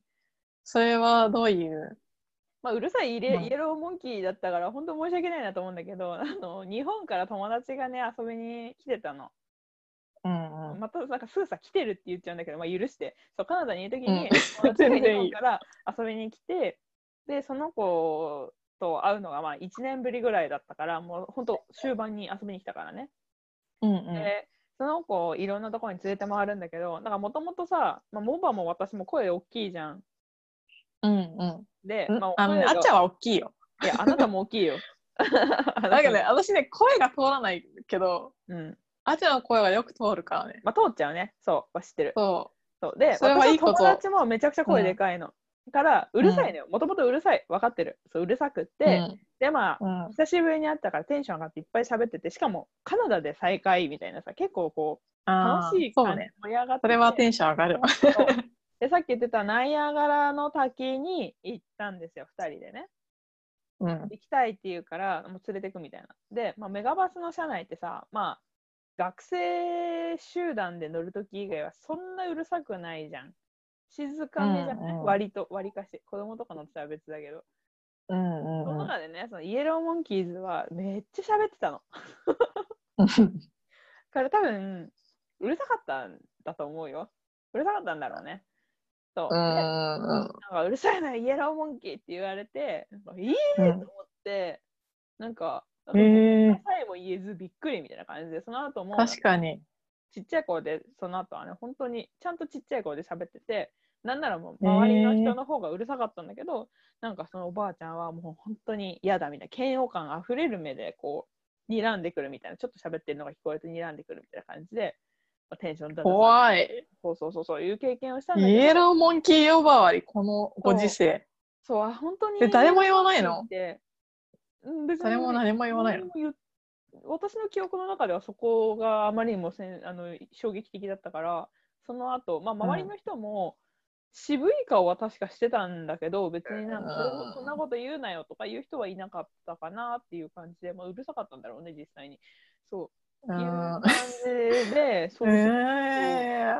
[0.63, 1.97] それはどういう？
[2.63, 9.31] まあ、うるさいイレうんイエローモンキーだったから、本当申し訳ないなと思うんだけど、 あの日本から友達がね、遊びに来てたの。
[10.23, 10.79] うんうん。
[10.79, 14.23] またなんかすぐさ来てるって言っちゃうんだけど、まあ、許してそうカナダにいる時うん
[15.23, 15.59] に、から
[15.95, 16.79] 遊びに来て
[17.27, 23.11] でその子と会うのがまあ1年ぶりぐらいだったからもう本当終盤に遊びに来たからね、
[23.83, 24.13] うんうん。
[24.15, 30.03] でその子いろんなところに連れて回るんだけどなんかもともとさ、まあ、モバも私も声大きいじゃん。
[31.03, 31.45] うんう
[31.83, 31.87] ん。
[31.87, 32.19] で、ん。
[32.19, 33.53] まあのね、声があっちゃんは大きいよ。
[33.83, 34.75] いやあなたも大きいよ。
[35.17, 38.77] だけどね、私ね、声が通らないけど、うん。
[39.05, 40.61] あっちゃんの声はよく通るからね。
[40.63, 41.33] まあ通っちゃうね。
[41.41, 42.13] そう知ってる。
[42.15, 42.51] そ
[42.81, 42.99] そう。
[42.99, 43.73] で、それはいいこと。
[43.73, 45.33] 私の友達もめちゃくちゃ声でかいの。
[45.71, 46.67] から、うるさいのよ。
[46.69, 47.45] もともとうるさい。
[47.49, 47.99] 分かってる。
[48.11, 48.69] そう、うるさくっう。
[48.77, 49.01] て、
[49.39, 50.05] で、まあ、うん。
[50.05, 56.33] うん久しぶりに会ったからテンション上がっていっぱい喋ってて、しかもカナダで再会みたいなさ、結構こう、楽しい感じ、ね。
[56.41, 57.87] 盛り上がっててそれはテンション上がるわ。
[58.79, 62.87] で、さっき言ってたナイアガラの滝に行ったんですよ、2人でね。
[63.79, 64.07] うん。
[64.11, 66.07] 行きたいって言うから、もう連れてくみたいな。
[66.31, 68.41] で、まあ、メガバスの車内ってさ、まあ、
[68.97, 73.33] 学生集団で乗るとき以外はそんなうるさくないじゃん。
[73.89, 76.01] 静かめじゃない、うんうん割と、割かし。
[76.05, 77.43] 子供とか乗ってたら別だけど。
[78.07, 81.81] うんそのうんうん中でね、そのイエローモンキーズはめっちゃ喋ってたの。
[84.11, 84.91] から多分、
[85.39, 87.11] うるさかったんだと思うよ。
[87.53, 88.43] うるさかったんだろうね。
[89.15, 89.27] そう。
[89.29, 94.61] うなんかうるさいな、イエローモンキーって言われて、なんかいいうんと思って、
[95.17, 99.61] なんか、へえさえも言えずびっくりみたいな感じで、その後も確かに。
[100.11, 106.69] ちっちゃい声で、その後はね、本当にちゃんとちっちゃい声で喋ってて、なんならもう周りの人の方がうるさかったんだけど、
[107.01, 111.27] なんかそのおばあちゃんはもう本当に嫌だみたいな、嫌悪感あふれる目でこ
[111.69, 114.95] う、睨んでくるみたいな、ちょっと喋ってるのが聞こえて睨んでくるみたいな感じで、
[115.49, 116.87] まあテンションだ怖い。
[117.01, 121.27] そうそうそうそういう経験をしたんだけど、イエローモンキー呼ばわり、このご時世。
[121.63, 122.43] そう、あ本当に。
[122.43, 123.47] え誰も言わないの？
[124.87, 126.05] 別に誰も何も言わないの？
[127.07, 131.49] 私の記憶の中ではそこがあまりにもせんあの衝撃的だったから、
[131.85, 133.57] その後、まあ周りの人も
[134.13, 142.19] 渋い顔は確かしてたんだけど、別になんかそんなこと言うなよとか言う人はいなかったかなっていう感じで、まあ、うるさかったんだろうね、実際に。
[142.69, 142.91] そ
[143.27, 143.33] う。
[143.33, 143.41] うん。
[143.41, 143.81] いう感
[144.65, 145.29] じで、 そうそう。
[145.29, 146.55] え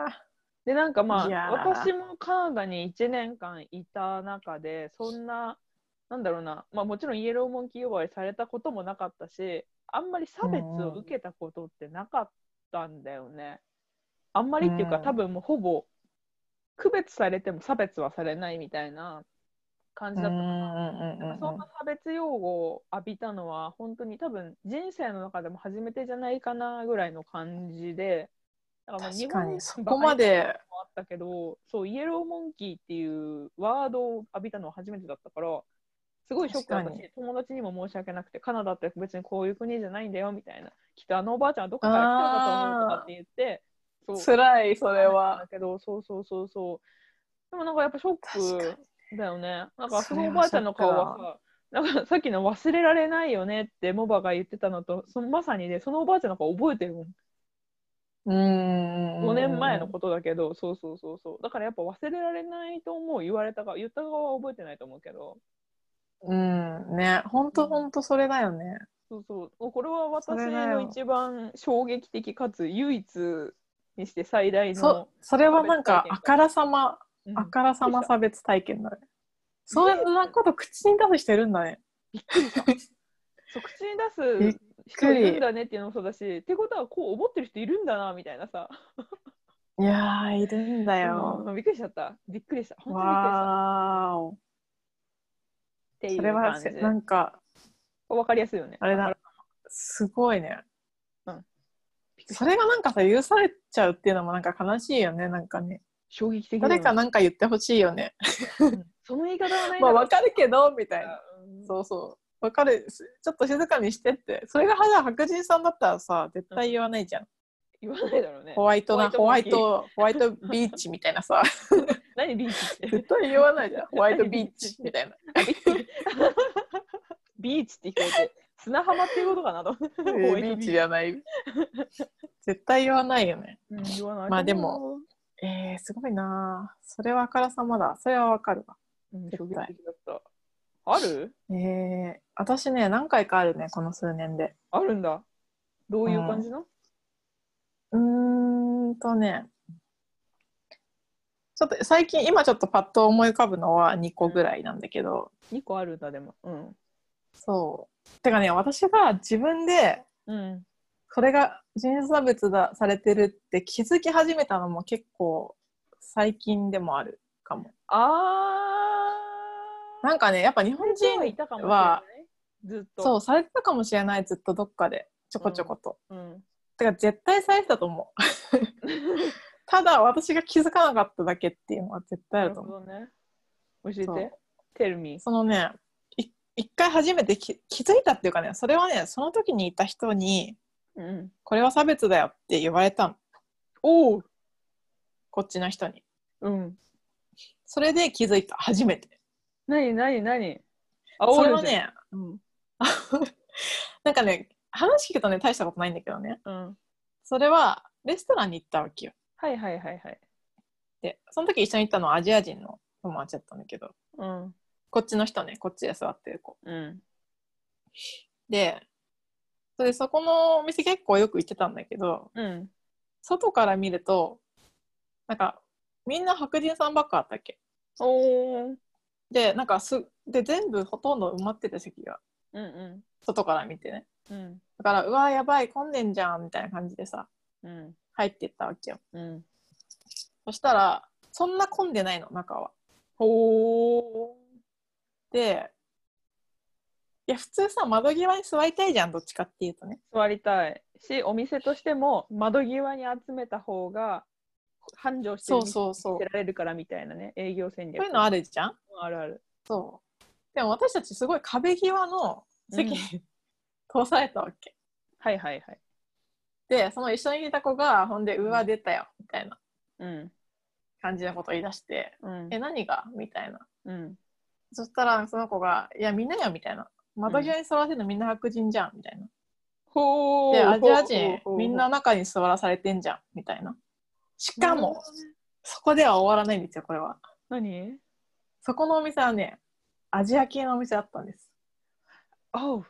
[0.66, 5.60] でなんかまあ私もカナダに1年間いた中でそんな
[6.10, 9.66] なんだろうな、まあ、もちろんイエローモンキー呼ばわりされたこともなかったし
[9.96, 12.30] あんまり差別を受けたことってなかっ
[12.72, 13.62] たんだよね。
[14.34, 15.86] あんまりっていうか、うん多分もうほぼ
[16.76, 19.24] 区別されても差別はされないみたいな
[19.94, 21.38] 感じだったかな。
[21.40, 28.30] そんな差別用語を浴びたのは本当に多分人生の中でも初めてじゃないかなぐらいの感じで
[28.86, 35.62] だからまあ確かに日本そこまでもあったけどそうイエローモンキーっていうワードを浴びたのは初めてだったから
[36.28, 43.62] すごいショックだったし友達にも申し訳なくてカナダって別にこういう国じゃないんだよみたいなきっとあのおばあちゃんはどこから来たのかと思うとかって言って
[44.06, 44.18] そう。
[44.24, 45.40] 辛いそれは。
[45.42, 46.48] だけどそうそうそう。
[46.48, 48.18] そうでもなんかやっぱショッ
[49.12, 49.68] クだよね。
[49.78, 51.40] なんかそそれはのおばあちゃんの顔はさ
[51.72, 57.08] なんかさっきの忘れられないよねってモバが言ってたのとそのまさにねそのおばあちゃんの顔覚えてるもん。
[58.28, 59.26] うん。
[59.28, 61.44] 5年前のことだけどそうそうそうそう。
[61.44, 65.38] だからやっぱ忘れられないと思う言われたか言った側は覚えてないと思うけど
[66.28, 66.98] うん。
[66.98, 67.22] ね。
[67.26, 68.78] 本当本当それだよね。
[69.10, 69.72] そうそう。
[69.72, 73.06] これは私の一番衝撃的かつ唯一
[73.98, 76.36] にして最大のそそれはなんかあか。
[76.36, 77.40] らさまうん。
[77.40, 78.98] あからさま差別体験だね。
[79.66, 81.80] そんなこと口に出す人いるんだね。
[82.14, 82.64] びっくりした。
[83.54, 83.98] そう口に
[84.46, 88.70] 出す人いるんだねっていうのもそうだし、ってことはこう思ってる人いるんだなみたいなさ。
[89.78, 91.44] いやーいるんだよ。
[91.46, 92.16] うんびっくりしちゃった。
[92.28, 92.76] びっくりした。
[92.80, 93.50] 本当にびっくりした。
[93.50, 94.38] わーお
[95.96, 96.70] っていうそれは感じ。
[96.82, 97.40] なんか
[98.10, 98.78] わかりやすいよね。
[98.80, 99.16] あれだ。
[99.68, 100.60] すごいね。
[102.18, 105.82] びっくりしたそれがなんかさ許されちゃうっていうのもなんか悲しいよねなんかね。
[106.10, 108.14] 衝撃的誰かなんか言ってほしいよね。
[108.60, 108.86] うん。
[109.04, 111.20] その言い方はないまあだろわかるけどみたいな。
[111.60, 111.66] うん。
[111.66, 112.46] そうそう。
[112.46, 112.86] わかる。
[112.90, 114.44] すちょっと静かにしてって。
[114.48, 117.28] それがじゃあ白人さんだったらさ絶対言わないじゃん、
[117.94, 118.54] 言わないだろうね。
[118.56, 118.64] ホ。
[118.64, 121.42] ワイトなホワイトトホワイトビーチみたいなさ。
[122.16, 122.88] 何ビーチって？
[122.98, 123.88] 絶対言わないじゃん。
[123.88, 125.16] ホワイトビーチみたいな。
[125.16, 125.20] あ
[127.40, 129.76] ビーチって聞こえて、砂浜っていうことかなと。
[129.80, 131.22] えービーチじゃない。
[132.42, 133.60] 絶対言わないよね。
[133.70, 134.30] うん言わない。
[134.30, 135.00] まあでも、
[135.44, 136.76] えー、すごいな。
[136.82, 137.98] それはあからさまだ。
[138.00, 138.78] それはわかるわ。
[139.14, 139.68] うん、絶対。
[139.68, 140.22] 衝撃的だった。
[140.88, 141.36] ある？
[141.52, 144.56] えー、私ね何回かあるねこの数年で。
[144.72, 145.24] あるんだ。
[145.90, 149.46] どういう感じの、うーんとね
[151.56, 156.36] ちょっと最近今ちょっとパッと思い浮かぶのは2個ぐらいなんだけど、?2 個あるんだ、でも。
[156.44, 156.76] うん。
[157.34, 160.66] そうてかね私が自分でうん。
[161.10, 165.56] それが人種差別だされてるって気づき始めたのも結構
[166.02, 170.06] 最近でもあるかもあー。
[170.06, 171.20] なんかねやっぱ日本人
[171.66, 172.04] は。
[172.66, 173.04] ずっと。
[173.04, 176.16] そうされてたかもしれないずっとどっかでちょこちょこと、う。
[176.16, 176.44] うん。
[176.78, 178.58] てか絶対されてたと思う
[179.66, 183.10] ただ私が気づかなかっただけっていうのは絶対あなるると思うほどね。
[183.84, 184.32] 教えて。
[184.76, 185.20] Tell me.
[185.20, 185.72] そのね
[186.18, 190.58] い一回初めてき気づいたっていうかねそれはねその時にいた人に
[190.96, 191.32] うん。
[191.44, 193.16] これは差別だよって言われたの
[193.82, 194.24] おお。
[195.32, 196.04] こっちの人に
[196.42, 196.78] うん。
[197.66, 199.20] それで気づいた初めて
[199.68, 200.60] なになになに
[201.18, 202.40] あそれはね、うん、
[204.04, 206.78] なんかね話聞くとね大したことないんだけどねうん。
[207.24, 210.20] それはレストランに行ったわけよはいはいはいはい。
[211.02, 214.56] でその時一緒に行ったのはアジア人の友達だったんだけどうん。
[214.90, 217.00] こっちの人ねこっちで座ってる子うん。
[218.50, 218.82] で
[219.78, 222.70] それそこのお店結構よく行ってたんだけどうん。
[223.22, 224.40] 外から見ると
[225.28, 225.60] なんか
[226.06, 227.58] みんな白人さんばっかあったっけ
[228.00, 228.76] おー。
[229.32, 232.20] でなんかすで全部ほとんど埋まってて席が
[232.54, 234.06] うんう外から見てねん。
[234.30, 234.62] うん。
[234.78, 237.28] だからうわやばい混んでんじゃんみたいな感じでさ
[237.64, 237.96] うん。
[238.14, 239.44] 入ってったわけようん。
[240.46, 242.72] そしたらそんな混んでないの中は。
[243.18, 244.36] ほ
[245.32, 245.72] で
[247.28, 250.00] いや普通さ窓際に座りたいじゃんどっちかっていうとね。
[250.14, 254.26] 座りたいしお店としても窓際に集めた方が
[254.96, 260.24] 繁盛してるそうそうそうられるからみたいなね営業戦略そういうのあるじゃんあるあるそう。
[260.54, 263.22] でも私たちすごい壁際の席に、うん
[264.04, 264.76] 通されたわけ。
[265.20, 265.80] はいはいはい
[266.68, 269.60] でその一緒にいた子がほんで「うわ出たよ」みたいな
[270.00, 270.32] うん
[271.02, 273.60] 感じのことを言い出してうん「え何が?」みたいな。
[273.86, 274.16] うん
[274.74, 276.90] そしたらその子が「いやみんなよ」みたいな。
[277.16, 279.26] 窓際に座らせるのみんな白人じゃんみたいな。
[279.88, 283.78] ほでアジアほ人みんな中に座らされてんじゃんみたいな。
[284.38, 285.02] しかも
[285.64, 287.18] そこでは終わらないんですよこれは。
[287.50, 287.98] 何？
[288.62, 289.60] そこのお店はね
[290.12, 291.50] アジア系のお店だったんです。
[292.56, 292.86] おう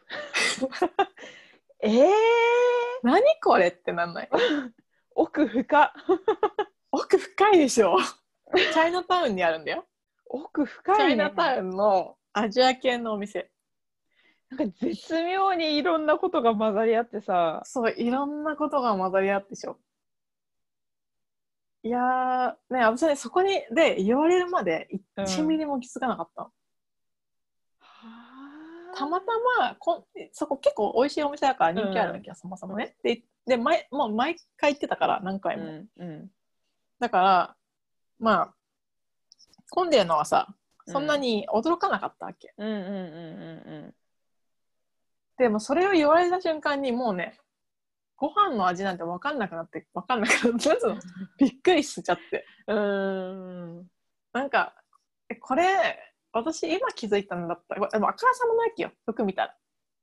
[1.82, 2.12] えー、
[3.04, 4.30] 何これってなんない？
[5.16, 5.94] 奥深
[6.92, 7.98] 奥深いでしょ
[8.56, 9.86] チャイナタウンにあるんだよ。
[10.28, 13.52] 奥チ深いねャイナタウンのアジア系のお店。
[14.50, 19.80] なんか絶妙にいろんなことが混ざり合ってさそう、いろんなことが混ざり合ってでしょ。
[21.84, 24.88] いやー、ね、私ね、そこに、で、言われるまで
[25.18, 26.52] 1うんミリも気づかなかったの。
[28.96, 29.28] たまた
[29.60, 32.96] まこん、そこ結構美味しいお店だから人気あるんだけど、そもそもね。
[33.04, 35.64] で、で前もう毎回行ってたから、何回も。
[35.64, 36.32] うんうん
[36.98, 37.56] だから、
[38.20, 38.54] まあ、
[39.70, 40.56] 混んでるのはさ、
[40.88, 42.54] そんなに驚かなかったわけ。
[45.38, 47.38] でもそれを言われた瞬間にもうね、
[48.16, 50.70] ご飯の味なんて分かんなくなって、分かんなくなって、
[51.38, 52.46] びっくりしちゃって。
[52.68, 53.88] うんうん
[54.32, 54.74] なんか、
[55.30, 59.56] えこれ、私今気づいたんだったら、でもあからさまなわけよ、よく見たら。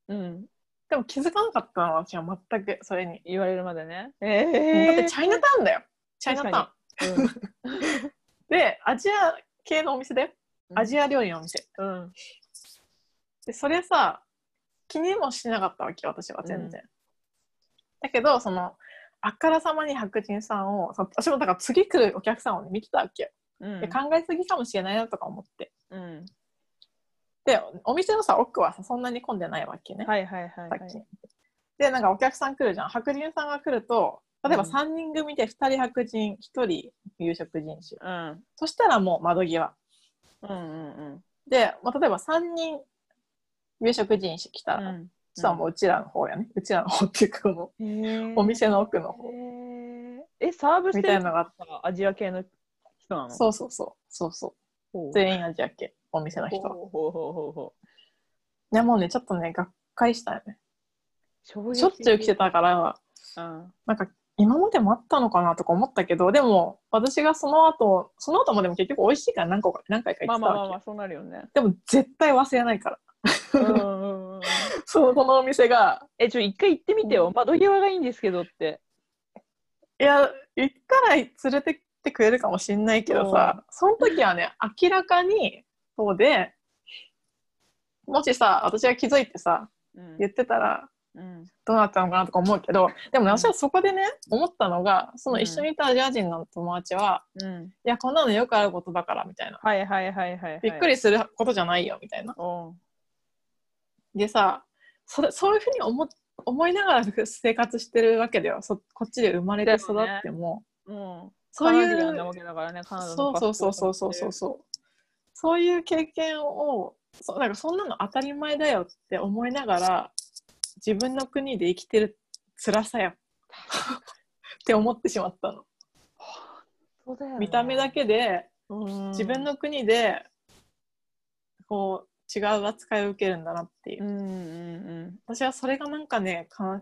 [0.08, 0.46] うん
[0.88, 3.22] でも気づかなかったの私は全くそれに。
[3.24, 5.82] 言われるまでねだえってチャイナタウンだよ。
[6.18, 8.12] チャイナタウン。
[8.48, 10.30] で、アジア系のお店だよ。
[10.74, 11.66] アジア料理のお店。
[11.78, 12.12] アうん
[13.46, 14.22] で、それさ、
[14.88, 16.82] 気にもしなかったわけよ、私は全然。
[18.00, 18.76] だけど、その、
[19.20, 23.30] あからさまに白人さんを、そ私もだから次来るお客さんを、ね、見てたわけよ。
[23.62, 25.72] うんで考えすぎかもしれないなとか思って。
[25.90, 26.26] うん
[27.44, 30.04] で、お店のさ、奥はさ、そんなに混んでないわけね。
[30.04, 31.06] はいはいはいはい
[31.78, 32.88] で、なんかお客さん来るじゃん。
[32.88, 37.98] 白人さんが来ると、例えばうん3人組で2人白人、1人有色人種。
[38.00, 39.74] うんそしたらもう窓際。
[40.42, 40.52] うんう
[41.16, 42.80] んで、まあ、例えば3人
[43.80, 46.48] 有色人種来たら、うんそしたらもううちらの方やね。
[46.54, 49.30] うちらの方っていうか、このうんお店の奥の方。
[50.40, 52.44] えサーブしみてるのたいなのががアジア系の
[53.12, 53.30] 人なの？
[53.30, 54.02] そうそうそう。
[54.08, 54.54] そうそ
[54.94, 55.12] う。
[55.12, 56.74] 全員アジア系、お店の人は。
[56.74, 57.86] ほうほうほうほう
[58.74, 60.58] いや、もうね、ちょっとね、がっかりしたよね。
[61.44, 62.96] しょっちゅう来てたから、
[63.36, 70.54] うんなんか、今までもあったのかなとか思ったけど、でも、私がその後、その後もでも結局美味しいから何個か、何回か行ってたわけ。
[70.54, 72.98] まあまあまあまあそうなるよねでも、絶対忘れないから。
[74.86, 78.80] その、このお店が、えちょ一回行ってみてよ窓際がいいんですけどって
[80.00, 85.64] いや、行ったら連れてってくれるかもしんないけどさ、その時はね、明らかに、
[85.96, 86.52] そうで、
[88.06, 90.18] もしさ、私が気づいてさ、うん。
[90.18, 91.44] 言ってたら、うん。
[91.64, 97.64] どうなったのかなとか思うけど、でもね、私はそこでね、思ったのが、その一緒にいたアジア人の友達は、うん。
[97.66, 99.60] いや、こんなのよくあることだから、みたいな。
[99.62, 100.60] はいはいはいはいはい。
[100.62, 102.34] びっくりすることじゃないよ、みたいな。
[102.36, 102.74] お
[104.14, 104.64] でさ、
[105.06, 106.08] それそういうふうに思
[106.44, 108.58] 思いながら生活してるわけだよ。
[108.62, 110.64] そこっちで生まれて育っても。
[110.86, 114.78] うんそういカナディアンなうわけだからねカナダそうのそうそうそうそうそううそう。
[115.34, 120.12] そういう経験をそなんかそんなの当たり前だよって思いながら
[120.76, 122.18] 自分の国で生きてる
[122.56, 123.12] 辛さよ。
[124.62, 125.64] って思ってしまったの。
[127.04, 127.38] そうだよね。
[127.38, 129.08] 見た目だけでうん。
[129.10, 130.24] 自分の国で
[131.66, 134.04] こう違う扱いを受けるんだなっていう。
[134.04, 136.80] うんうん私はそれがなんかねかな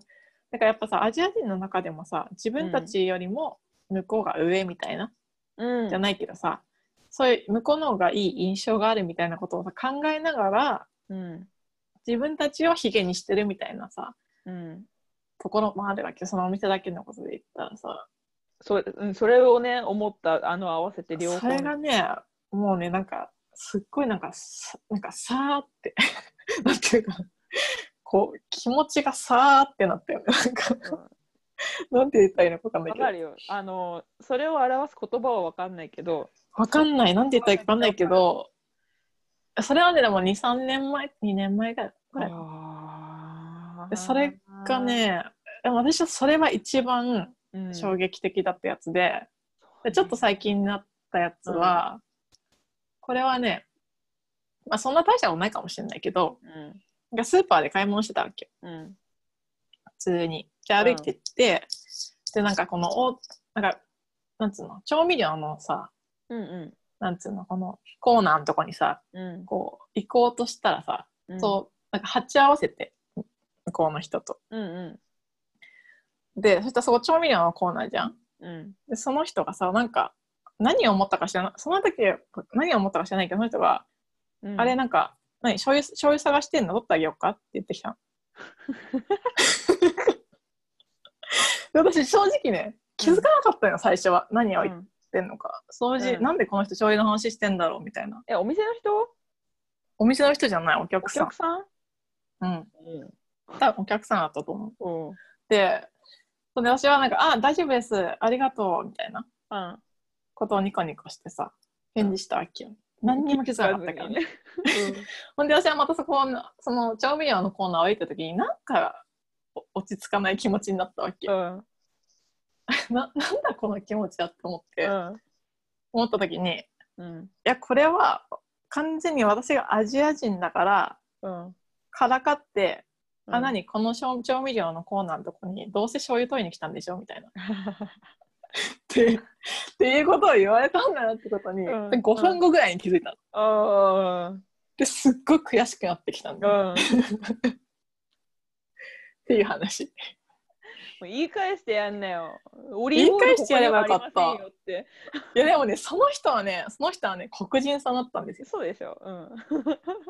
[0.51, 3.59] だからやっぱさアジア人の中でもさ自分たちよりも
[3.91, 5.13] 向こうが上みたいな、
[5.57, 5.89] うん。
[5.89, 6.63] じゃないけどさ
[7.11, 11.49] そういう向こうの方がいい印象があるみたいなことをさ考えながらうん。
[12.07, 14.15] 自分たちをヒゲにしてるみたいなさ
[14.47, 14.85] うん。
[15.39, 18.07] ところもあるわけそのお店だけのことで言ったらさ。
[18.63, 21.41] それうんそれをね思ったあの合わせて両方。
[21.41, 22.05] それがね
[22.51, 25.95] もうねなんかすっごいなんかさなんかさーって
[26.65, 27.17] なんていうか
[28.03, 31.11] こう気持ちがさーってなったよねなんか
[31.91, 37.15] なんて言ったらいいのか分かんないけどわかるよあのそれを表す言葉はわかんないけどわかんない。
[37.15, 38.51] なんて言ったらいいかわかんないけど、
[39.63, 44.37] それはね、でも2、3年前、2年前ぐらいぐらそれ
[44.67, 45.23] が、ね、
[45.63, 49.29] でも私はそれは一番うん衝撃的だったやつで、
[49.85, 52.01] でちょっと最近になっったやつは、
[53.01, 53.67] これはね、
[54.69, 56.39] まあそんな大したことないかもしれないけど、
[57.13, 57.25] うん。
[57.25, 58.51] スーパーで買い物してたわけよ。
[58.63, 58.97] うん。
[60.01, 60.49] 普通に。
[60.67, 61.67] で、歩いてって、
[62.35, 63.21] で、なんかこの、お
[63.55, 63.79] なんか、
[64.39, 65.91] なんつうの、調味料のさ、
[66.31, 69.19] うんうなんつうの、このコーナーのとこにさ、ん。
[69.19, 69.45] うん。
[69.45, 72.95] こう、行こうとしたらさ、うんそう、なんか鉢合わせて、
[73.67, 74.39] 向こうの人と。
[74.51, 75.01] うんう
[76.37, 78.11] で、そしたらそこ調味料のコーナーじゃん。
[78.11, 78.17] ん。
[78.41, 78.73] うん。
[78.89, 80.15] で、その人がさ、なんか、
[80.59, 81.97] 何を思ったか知らない、その時
[82.53, 83.85] 何を思ったか知らないけど、その人が、
[84.43, 86.75] うんあれなんか、何醤油、醤油探してんの？
[86.75, 87.31] 取ってあげようか？
[87.31, 87.97] って言ってきた
[91.73, 94.27] 私、正直ね、気づかなかったよ、最初は。
[94.31, 95.63] 何を言っうんてんのか。
[95.73, 98.23] 掃除、うんなんでこの人醤油の話してんだろうみたいな。
[98.29, 99.09] え、お店の人？
[99.99, 101.35] お店の人じゃない、おお客さん客。
[101.35, 101.65] さん？
[102.41, 102.69] うん。
[103.59, 104.85] 多分お客さんだったと思う。
[104.85, 105.09] うん。
[105.09, 105.17] うん。
[105.49, 105.89] で、
[106.55, 109.83] それで私はなんか、あ、大丈夫です、ありがとう、みたいなうん。
[110.35, 111.53] ことをニコニコしてさ、
[111.95, 112.71] 返事したわけよ。
[113.03, 114.27] 何にも気づかなかったからね。
[115.37, 119.05] ほんで私はまたそこの、その調味料のコーナーを行った時に、なんか
[119.55, 121.39] お落ち着かない気持ちになったわけうよ。
[121.57, 121.67] ん。
[122.91, 125.21] ななんだこの気持ちだって思って、うん。
[125.93, 126.65] 思った時に、い
[126.99, 127.31] うん。
[127.45, 128.27] や、これは
[128.69, 131.57] 完全に私がアジア人だから、うん。
[131.91, 132.85] からかって、
[133.27, 133.65] あ、うん何？
[133.65, 136.97] この調調味料のコーナーのとこにどうせ醤油取りに来たんでしょ？
[136.99, 137.31] みたいな。
[138.51, 139.19] ってっ
[139.79, 143.17] ていうことを言われたんだなってことに、うんで5分後ぐらいに気づいたの。
[143.33, 144.35] あ
[144.77, 146.75] ですっごい悔しくなってきたんだ、うん。
[149.27, 149.93] ていう話。
[151.01, 152.39] もう言い返してやんなよ。
[152.91, 154.87] 言い返してやればよかったオリーブオイルここにはありませんよって。
[155.35, 158.47] いやでもね、その人はね、その人はね、黒人さんだったんですよ。
[158.47, 158.99] そうでしょ。
[159.01, 159.29] うん。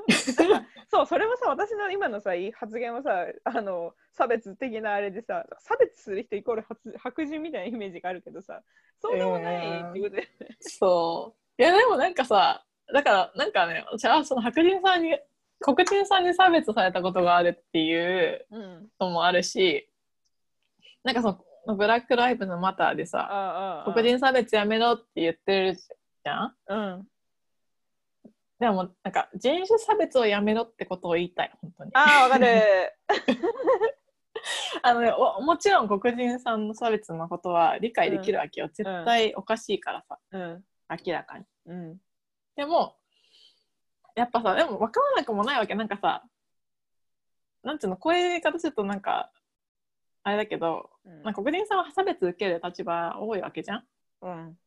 [0.90, 8.62] そう、それもさ、私の今のさ、いい発言はさ、あの、差別的なあれでさ、差別する人イコール白白人みたいなイメージがあるけどさ、
[9.00, 10.28] そうでもないってことで、
[10.60, 11.62] そう。
[11.62, 15.16] いやでもなんかさ、だからなんかね、私はその白人さんに、
[15.60, 18.90] 黒人さんに差別されたことがあるっていううん。
[18.98, 19.89] のもあるし、
[21.04, 23.92] なんかそのブラックライブのマターであさ。
[23.94, 26.54] 黒人差別やめろって言ってるじゃん？
[26.68, 27.08] うん。
[28.58, 31.90] でもなんか人種差別をやめろってことを言いたい、本当に。
[31.94, 32.46] ああ、わかる。
[34.82, 38.68] あのねお、もちろん黒人さんの差別のことは理解できるわけよ。
[38.68, 40.64] 絶対おかしいからさ、うん。
[41.06, 41.44] 明らかに。
[41.66, 41.98] うん。
[42.56, 42.96] でも、
[44.14, 45.74] やっぱさ、でも分からなくもないわけ。
[45.74, 46.22] なんかさ、
[47.62, 49.30] なんていうの、こういう言い方するとなんか、
[50.22, 53.84] あれだけど、うんなんか黒人さんは差別受ける立場多いわけじゃん？
[54.22, 54.58] うん。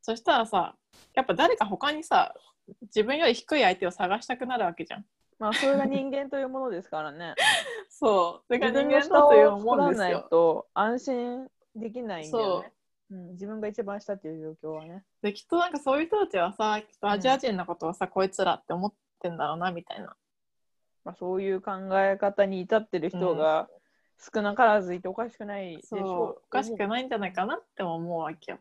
[0.00, 0.74] そしたらさ、
[1.14, 2.34] やっぱ誰か他にさ、
[2.82, 5.04] 自分より低い相手を探したくなるわけじゃん。
[5.38, 7.34] まあ、それが人間というものですからね。
[7.90, 8.46] そう。
[8.46, 10.28] それが自人間だというを作らないもんですよ。
[10.30, 12.72] と安心できないんだよそね。
[13.10, 15.04] うん、自分が一番下っていう状況はね。
[15.20, 20.16] で、きっとなんかそういう人たちはさ、きっとアジア人のことをさ、こいつらって思ってんだろうな、みたいな。
[21.04, 23.68] まあ、そういう考え方に至ってる人が
[24.34, 26.42] 少なからずいておかしくないでしょう。
[26.46, 28.58] おかしくないんじゃないかなって思うわけよ。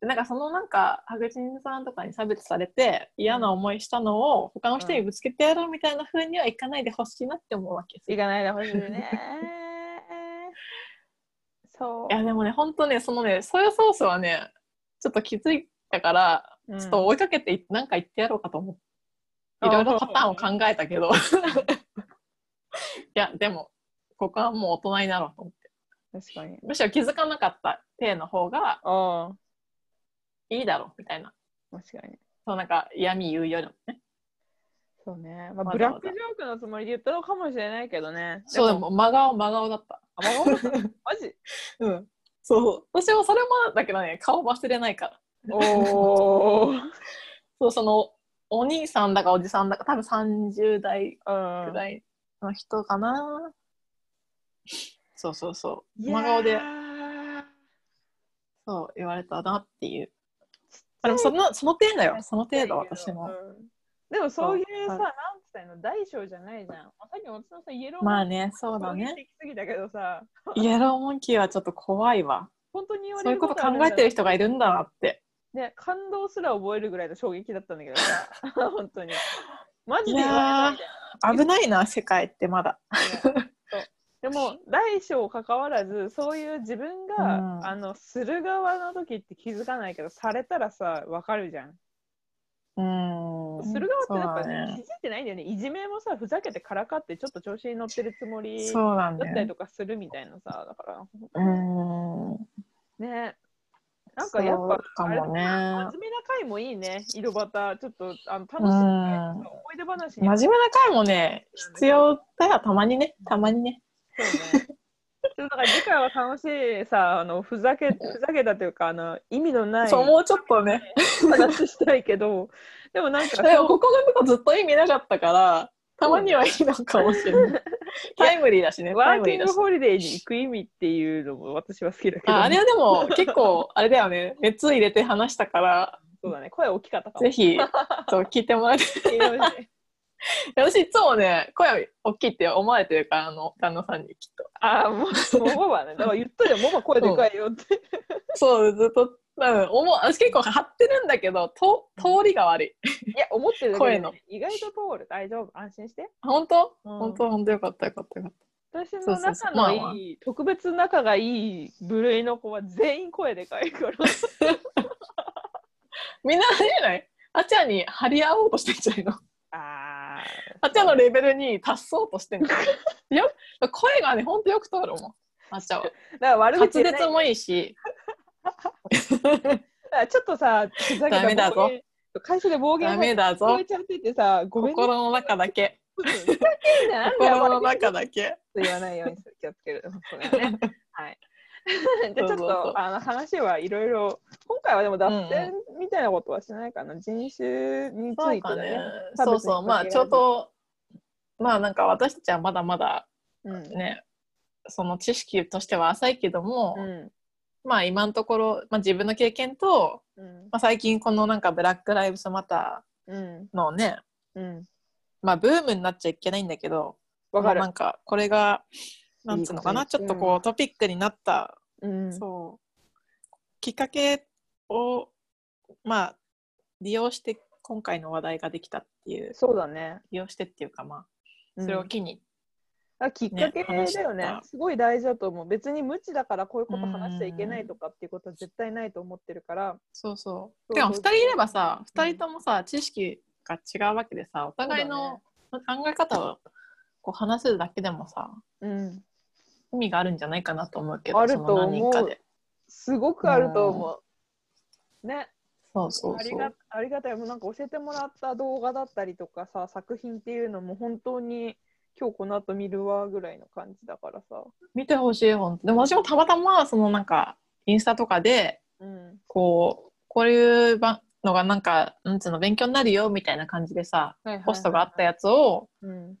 [0.00, 8.14] でなんかそのなんか白人さんとかに差別されて嫌な思いしたのを他の人にぶつけてやろうみたいな風にはいかないでほしいなって思うわけですよ。
[8.14, 9.10] いかないでほしいね。
[11.76, 12.08] そう。
[12.10, 14.50] いやでもね本当ねそのねソイヤソースはね
[15.00, 18.80] ちょっと気づいたからうんちょっと追いかけていなんか言ってやろうかと思って、
[19.66, 21.14] いろいろパターンを考えたけど い
[23.14, 23.70] やでも
[24.20, 25.70] ここはもう大人になろうと思って。
[26.12, 26.58] 確かに。
[26.62, 28.80] むしろ気づかなかった体の方が
[30.50, 31.32] いいだろうみたいな。
[31.72, 32.18] 確かに。
[32.46, 33.98] そうなんか嫌味言うよりもね。
[35.04, 35.50] そうね。
[35.54, 38.42] まあ、ブラックジョークのつもりで言ったのかもしれないけどね。
[38.46, 40.02] そうでも、も真顔真顔だった。
[40.16, 40.88] あ、真顔だった？
[41.02, 41.34] マジ？
[41.80, 42.06] うん。
[42.42, 42.86] そう。
[42.92, 45.06] 私もそれもだけどね顔忘れないか
[45.48, 45.56] ら。
[45.56, 46.80] おー。
[47.58, 48.12] そうその
[48.50, 52.02] お兄さんだかおじさんだか多分30代うんぐらい
[52.42, 53.52] の人かな、
[55.14, 56.02] そうそうそう。
[56.02, 56.58] 真顔で。
[58.66, 60.10] そう言われたなっていう。
[61.02, 62.16] あでもそのその程度よ。
[62.22, 63.70] その程度私も、うん。
[64.10, 64.98] でもそういうさ、そう。
[64.98, 65.10] なん
[65.40, 66.84] つったの大小じゃないじゃん。
[66.84, 69.14] まあさっきも私のさ、イエローまあねそうだね。
[69.40, 70.22] すぎたけどさ、
[70.54, 72.48] イエローモンキーはちょっと怖いわ。
[72.72, 75.22] 本当に言わそういうこと考えてる人がいるんだなって。
[75.52, 78.28] ね、感動すら覚えるぐらいの衝撃だったんだけどさ、
[78.70, 79.12] 本当に。
[79.86, 82.78] マジでい言われたやみたいー危ないな世界ってまだ
[84.22, 87.66] でも大小かかわらずそういう自分が、うん。
[87.66, 91.70] あのする側の時って気づかないけどされたらさわかるじゃん。
[92.76, 93.64] うーん。
[93.64, 94.74] する側ってやっぱ、そうだね。
[94.76, 95.42] 気づいてないんだよね。
[95.44, 100.98] いじめもさふざけてからかってちょっと調子に乗ってるつもりだったりとかするみたいなさだから。
[100.98, 101.42] うー
[102.34, 102.48] ん。
[102.98, 103.36] ね。
[104.16, 105.16] なんかやっぱね。
[105.16, 107.04] 真面目な回もいいね。
[107.14, 109.30] 井戸端ちょっとあの楽しい、うん。
[109.46, 110.28] 思い出話に。
[110.28, 113.80] 真面目な回もね、必要だよ、たまにね、たまにね。
[114.24, 114.66] そうね。
[115.22, 120.82] ちょっとだから次回は楽しいさあのふざけふざけたというかあの意味のないそう、もうちょっとね。
[121.30, 122.48] 話したいけど
[122.92, 127.62] でもなんかでも、ここのとこずっと意味なかったから、たまにはいいのかもしれない。
[128.16, 129.24] タイムリーだしね、ワー。
[129.24, 137.56] キングホリデーに行く意味っていうのも私は好きだけど、ああれはでも、結構、あれだよね、熱入れて話したから、そうだね声大きかったかもぜひ、
[138.08, 138.84] そう聞いてもらって。
[140.56, 144.50] 私、いつもね、声大きいって思われてるから、あの、旦那さんにきっと。
[144.60, 145.92] ああもうモバはね。
[145.96, 147.80] だから言ったじゃんモバ声でかいよって、
[148.34, 149.94] そう、ずっと、うん、思う。
[150.02, 152.68] 私結構張ってるんだけど、と通りが悪い。
[152.68, 154.12] いや思ってるだけで、声の。
[154.12, 155.06] ね、意外と通る。
[155.08, 155.50] 大丈夫。
[155.58, 156.10] 安心して。
[156.20, 156.98] 本当、うん。
[156.98, 157.30] 本当？
[157.30, 158.32] 本当よかったよかったよかっ
[158.72, 158.84] た。
[158.84, 159.94] 私の仲のいいまあまあ。
[160.22, 163.96] 特別仲がいい部類の子は全員声でかいから。
[166.22, 167.08] みんなあれじゃない？
[167.32, 169.12] あちゃんに張り合おうとしてんじゃないの？
[169.52, 170.22] あ
[170.60, 172.66] あちゃんのレベルに達そうとしてんじゃない
[173.16, 173.30] よ
[173.72, 175.14] 声がね、ほんとよく通るもん。
[175.50, 175.84] あちゃんは。
[175.84, 177.76] だから悪滑口言えない舌もいいし、
[180.10, 181.70] ちょっとさふざけたダメだぞ
[182.22, 183.64] 会社で暴言ダがメだぞ聞こえ。
[183.64, 185.80] ちゃっててさごめんね心の中だけ。
[187.18, 188.38] 心の中だけ。
[188.54, 189.82] 言わないように気をつける。
[190.38, 190.58] ね。
[190.92, 191.18] はい。
[192.14, 198.76] じゃあちょっとあの話はいろいろ今回はでも脱線みたいなことはしないかな、人種についてだね。
[199.16, 199.24] かね。
[199.24, 199.62] そうそう。
[199.62, 200.50] まあ、ちょうど、
[201.38, 203.06] まあなんか私たちはまだまだ
[203.44, 203.62] うん。
[203.70, 204.04] ね、
[204.68, 207.10] その知識としては浅いけども、うん。
[207.64, 210.48] まあ今のところ、まあ、自分の経験と、うん。
[210.50, 213.16] まあ、最近このなんかブラック・ライブズ・マタうん。
[213.16, 213.98] ーのね、
[214.34, 214.64] うん。
[215.22, 216.96] まあブームになっちゃいけないんだけど、
[217.32, 217.60] わかる。
[217.60, 218.62] まあなんかこれが、
[219.24, 222.12] なんつうのかな、ちょっとこうトピックになった、うん。
[222.12, 224.26] そう、きっかけ
[224.68, 225.08] を、
[225.84, 226.16] まあ
[226.80, 230.00] 利用して今回の話題ができたっていう、そうだね。
[230.10, 231.06] 利用してっていうかまあ、
[231.56, 231.64] うん。
[231.64, 232.20] それを機に、
[232.98, 234.40] あきっかけだよね。
[234.42, 235.48] すごい大事だと思う。
[235.48, 239.78] 別に無知だからこういうこと話しちゃいけないとかっていうことは絶対ないと思ってるから。
[239.92, 240.34] そうそう。
[240.68, 242.02] そうてか、2人いればさ、うん。
[242.02, 245.20] 2人ともさ、知識が違うわけでさ、お互いの
[245.50, 246.38] 考え方を
[247.02, 248.30] こう話せるだけでもさ、
[248.60, 249.02] うん。
[249.72, 252.20] 意味があるんじゃないかなと思うけど、あるとその何人か思うで。
[252.68, 254.00] すごくあると思
[255.02, 255.06] う。
[255.06, 255.28] ね。
[255.72, 256.52] そうそうありが。
[256.68, 261.56] ありがたいもうなんか教えてもらった動画だったりとかさ作品っていうのも本当に
[261.98, 264.42] 今日この後見るわぐらいの感じだからさ、
[264.74, 265.66] 見てほしい、ほんと。
[265.66, 267.36] でも私もたまたま、そのなんか、
[267.66, 274.16] インスタとかで、うんこう、こういうばのがなんか、なんつうの、勉強になるよみたいな感じでさ、
[274.46, 276.14] ポストがあったやつを、うん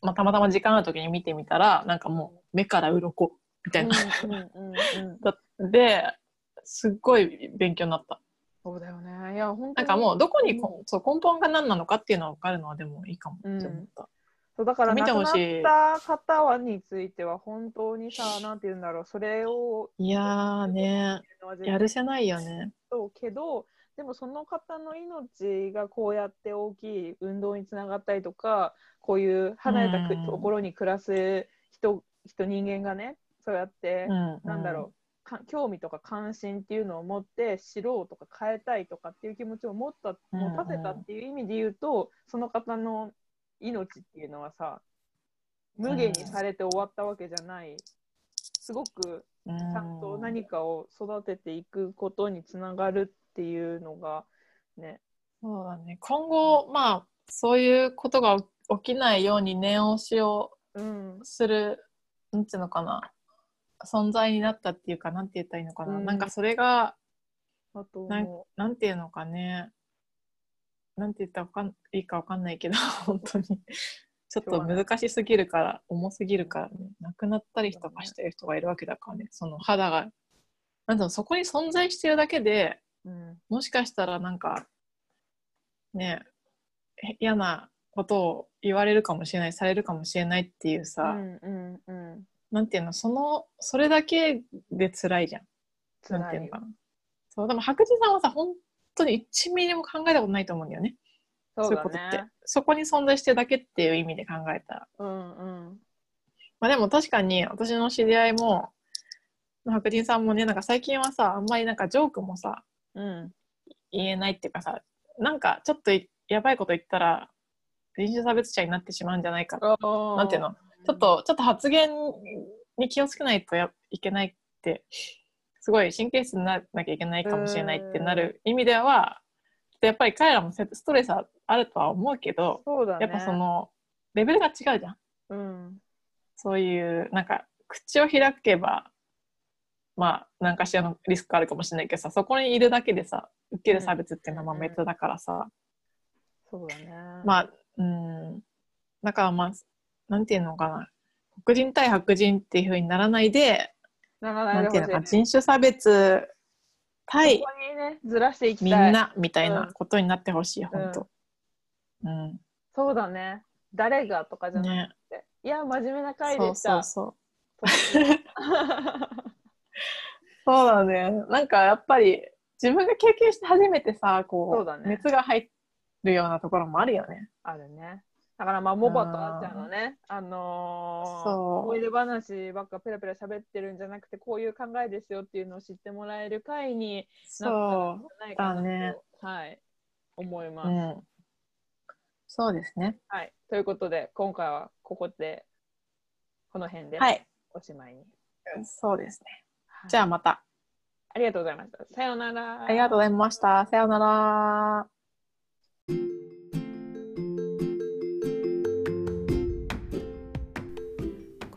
[0.00, 3.32] まあ、たまたま時間ある時に見てみたら、なんかもう、目から鱗
[3.66, 3.94] みたいな。
[5.58, 6.04] で、
[6.64, 8.20] すっごい勉強になった。
[8.64, 14.08] そうだよねいや本当になんかもうどこにこうんそう根本が何なのかっていうのが分かるのはでもいいかもって思った。
[14.56, 21.20] そうだから見て亡くなった方はについては本当にさなんて言うんだろうそれをいやーね、
[21.62, 22.70] やるせないよね。
[22.90, 23.66] そうけど
[23.96, 34.94] でもその方の命がこうやって大きい運動につながったりとかこういう離れたところに暮らす人人人間がねそうやって、うん、なんだろう
[35.24, 43.12] か興味とか関心っていうのを持って知ろうとか変えたいとかっていう気持ちを持ったうん持たせたっていう意味で言うと、その方の
[43.60, 44.80] 命っていうのはさ
[45.76, 47.76] 無限にされて終わったわけじゃない。
[48.60, 54.24] すごくうん、ちゃんと何かを育てていくことにつながるっていうのが
[54.76, 55.00] ね。
[55.42, 55.98] そうだね。
[56.00, 58.46] 今後、まあ、そういうことが起
[58.82, 61.20] きないように念押しをうん。
[61.22, 61.78] する、
[62.34, 63.12] なんていうのかな、
[63.84, 65.96] 存在になったっていうか、なんて言ったらいいのかな。
[65.96, 66.96] うんなんかそれが、
[67.74, 69.70] あとなんもなんていうのかね。
[70.96, 73.46] なんて言ったらわかんいいかわかんないけど、 本当に。
[74.28, 76.90] ちょっと難しすぎるから、重すぎるからね。
[77.00, 79.28] 亡くなったりとかしてる人がいるわけだからね。
[79.30, 80.10] その肌が、
[80.86, 84.66] なんだろう、そこに存在してるだけで、う、うん、もしかしたらなんか、
[85.92, 86.20] ね、
[86.96, 95.42] え嫌なことを言われるかもしれない、されるかもしれないっていうさ、うんうんうんなんていうの、その、それだけで辛いじゃん。
[96.08, 96.68] なんていうのかな。
[97.30, 98.54] そう、でも白人さんはさ、本
[98.94, 100.94] 当に1ミリも考えたことないと思うんだよね。
[101.56, 102.22] そそういうことって。
[102.44, 104.88] そこに存在してるだけっていう意味で考えたら。
[104.98, 105.78] うんうん
[106.60, 108.70] まあでも確かに私の知り合いも、
[109.66, 112.62] 白人さんもね、なんか最近はさ、あんまりなんかジョークもさ、
[112.94, 113.32] うん
[113.90, 114.80] 言えないっていうかさ、
[115.18, 117.30] なんかちょっといやばいこと言ったら、
[117.96, 119.58] 人種差別者になってしまうんじゃないか。
[119.58, 119.76] な
[120.16, 120.54] なんていうの？
[120.86, 121.90] ちょっと、ちょっと発言
[122.76, 124.84] に気をつけないとやいけないって、
[125.60, 129.20] すごい神経質にならなきゃいけないかもしれないってなる意味では、
[129.80, 133.06] やっぱり彼らもせストレスはあるとは思うけど、そうだね。
[133.06, 133.70] やっぱその
[134.14, 134.96] レベルが違うじゃん。
[135.30, 135.78] うん。
[136.36, 138.90] そういうなんか口を開けば
[139.96, 145.48] まあ何かしらのリスクあるかもしれないけどさそこにいるだけでさ受ける差別っていうのはまあ別だからさ、
[146.50, 146.86] そうだね。
[147.24, 148.42] まあうん
[149.02, 149.52] だからまあ
[150.08, 150.88] なんていうのかな
[151.44, 153.72] 黒人対白人っていうふうにならないで
[154.20, 156.28] ならなない人種差別
[157.06, 157.38] 対
[157.76, 158.64] ね、ずらしていき。
[158.64, 161.06] みんなみたいなことになってほしい、ん本当
[162.04, 162.40] うん
[162.74, 163.42] そうだね。
[163.74, 165.24] 誰がとかじゃなねくて。
[165.42, 166.82] いや、真面目な回そうでした。
[166.82, 167.14] そう
[167.62, 167.66] そう
[170.46, 171.10] そうだね。
[171.28, 172.22] なんかやっぱり
[172.62, 175.50] 自分が経験して初めてさ、こうそうだね熱が入
[176.04, 177.28] るようなところもあるよね。
[177.42, 178.02] あるね。
[178.36, 187.06] だからまあ、モバとあっちゃんのね、あのー、そう思い出話ばっかペラペラ喋ってるんじゃなくて、こういう考えですよっていうのを知ってもらえる回に
[187.38, 189.60] なったんそじゃないかなと、だねはい、
[190.16, 190.66] 思います。
[190.66, 190.70] う。
[190.70, 191.02] うん。
[192.26, 192.96] そうですね。
[193.06, 193.32] はい。
[193.48, 195.44] ということで、今回はここで、
[196.50, 197.24] この辺ではい。
[197.54, 198.04] おしまいに。
[198.64, 199.30] そうですね。
[199.30, 199.44] はい
[199.86, 200.42] じゃあまた。
[201.10, 201.84] ありがとうございました。
[201.94, 202.64] さようなら。
[202.64, 203.66] ありがとうございました。
[203.66, 204.93] さようなら。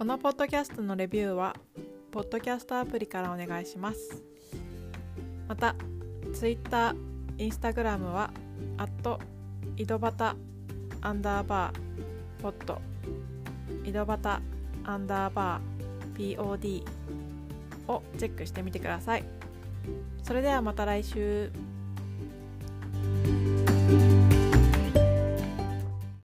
[0.08, 1.54] のポッドキャストのレビューは
[2.12, 4.24] ポッドキャストアプリからお願いします。
[5.50, 5.76] また
[6.34, 6.96] Twitter、
[7.38, 8.32] Instagram は
[9.76, 10.38] 井戸端
[11.02, 12.80] アンダーバーポッド
[13.84, 14.40] 井戸端
[14.86, 16.86] アンダーバー POD
[17.90, 19.26] をチェックしてみてください。
[20.24, 21.52] それではまた来週。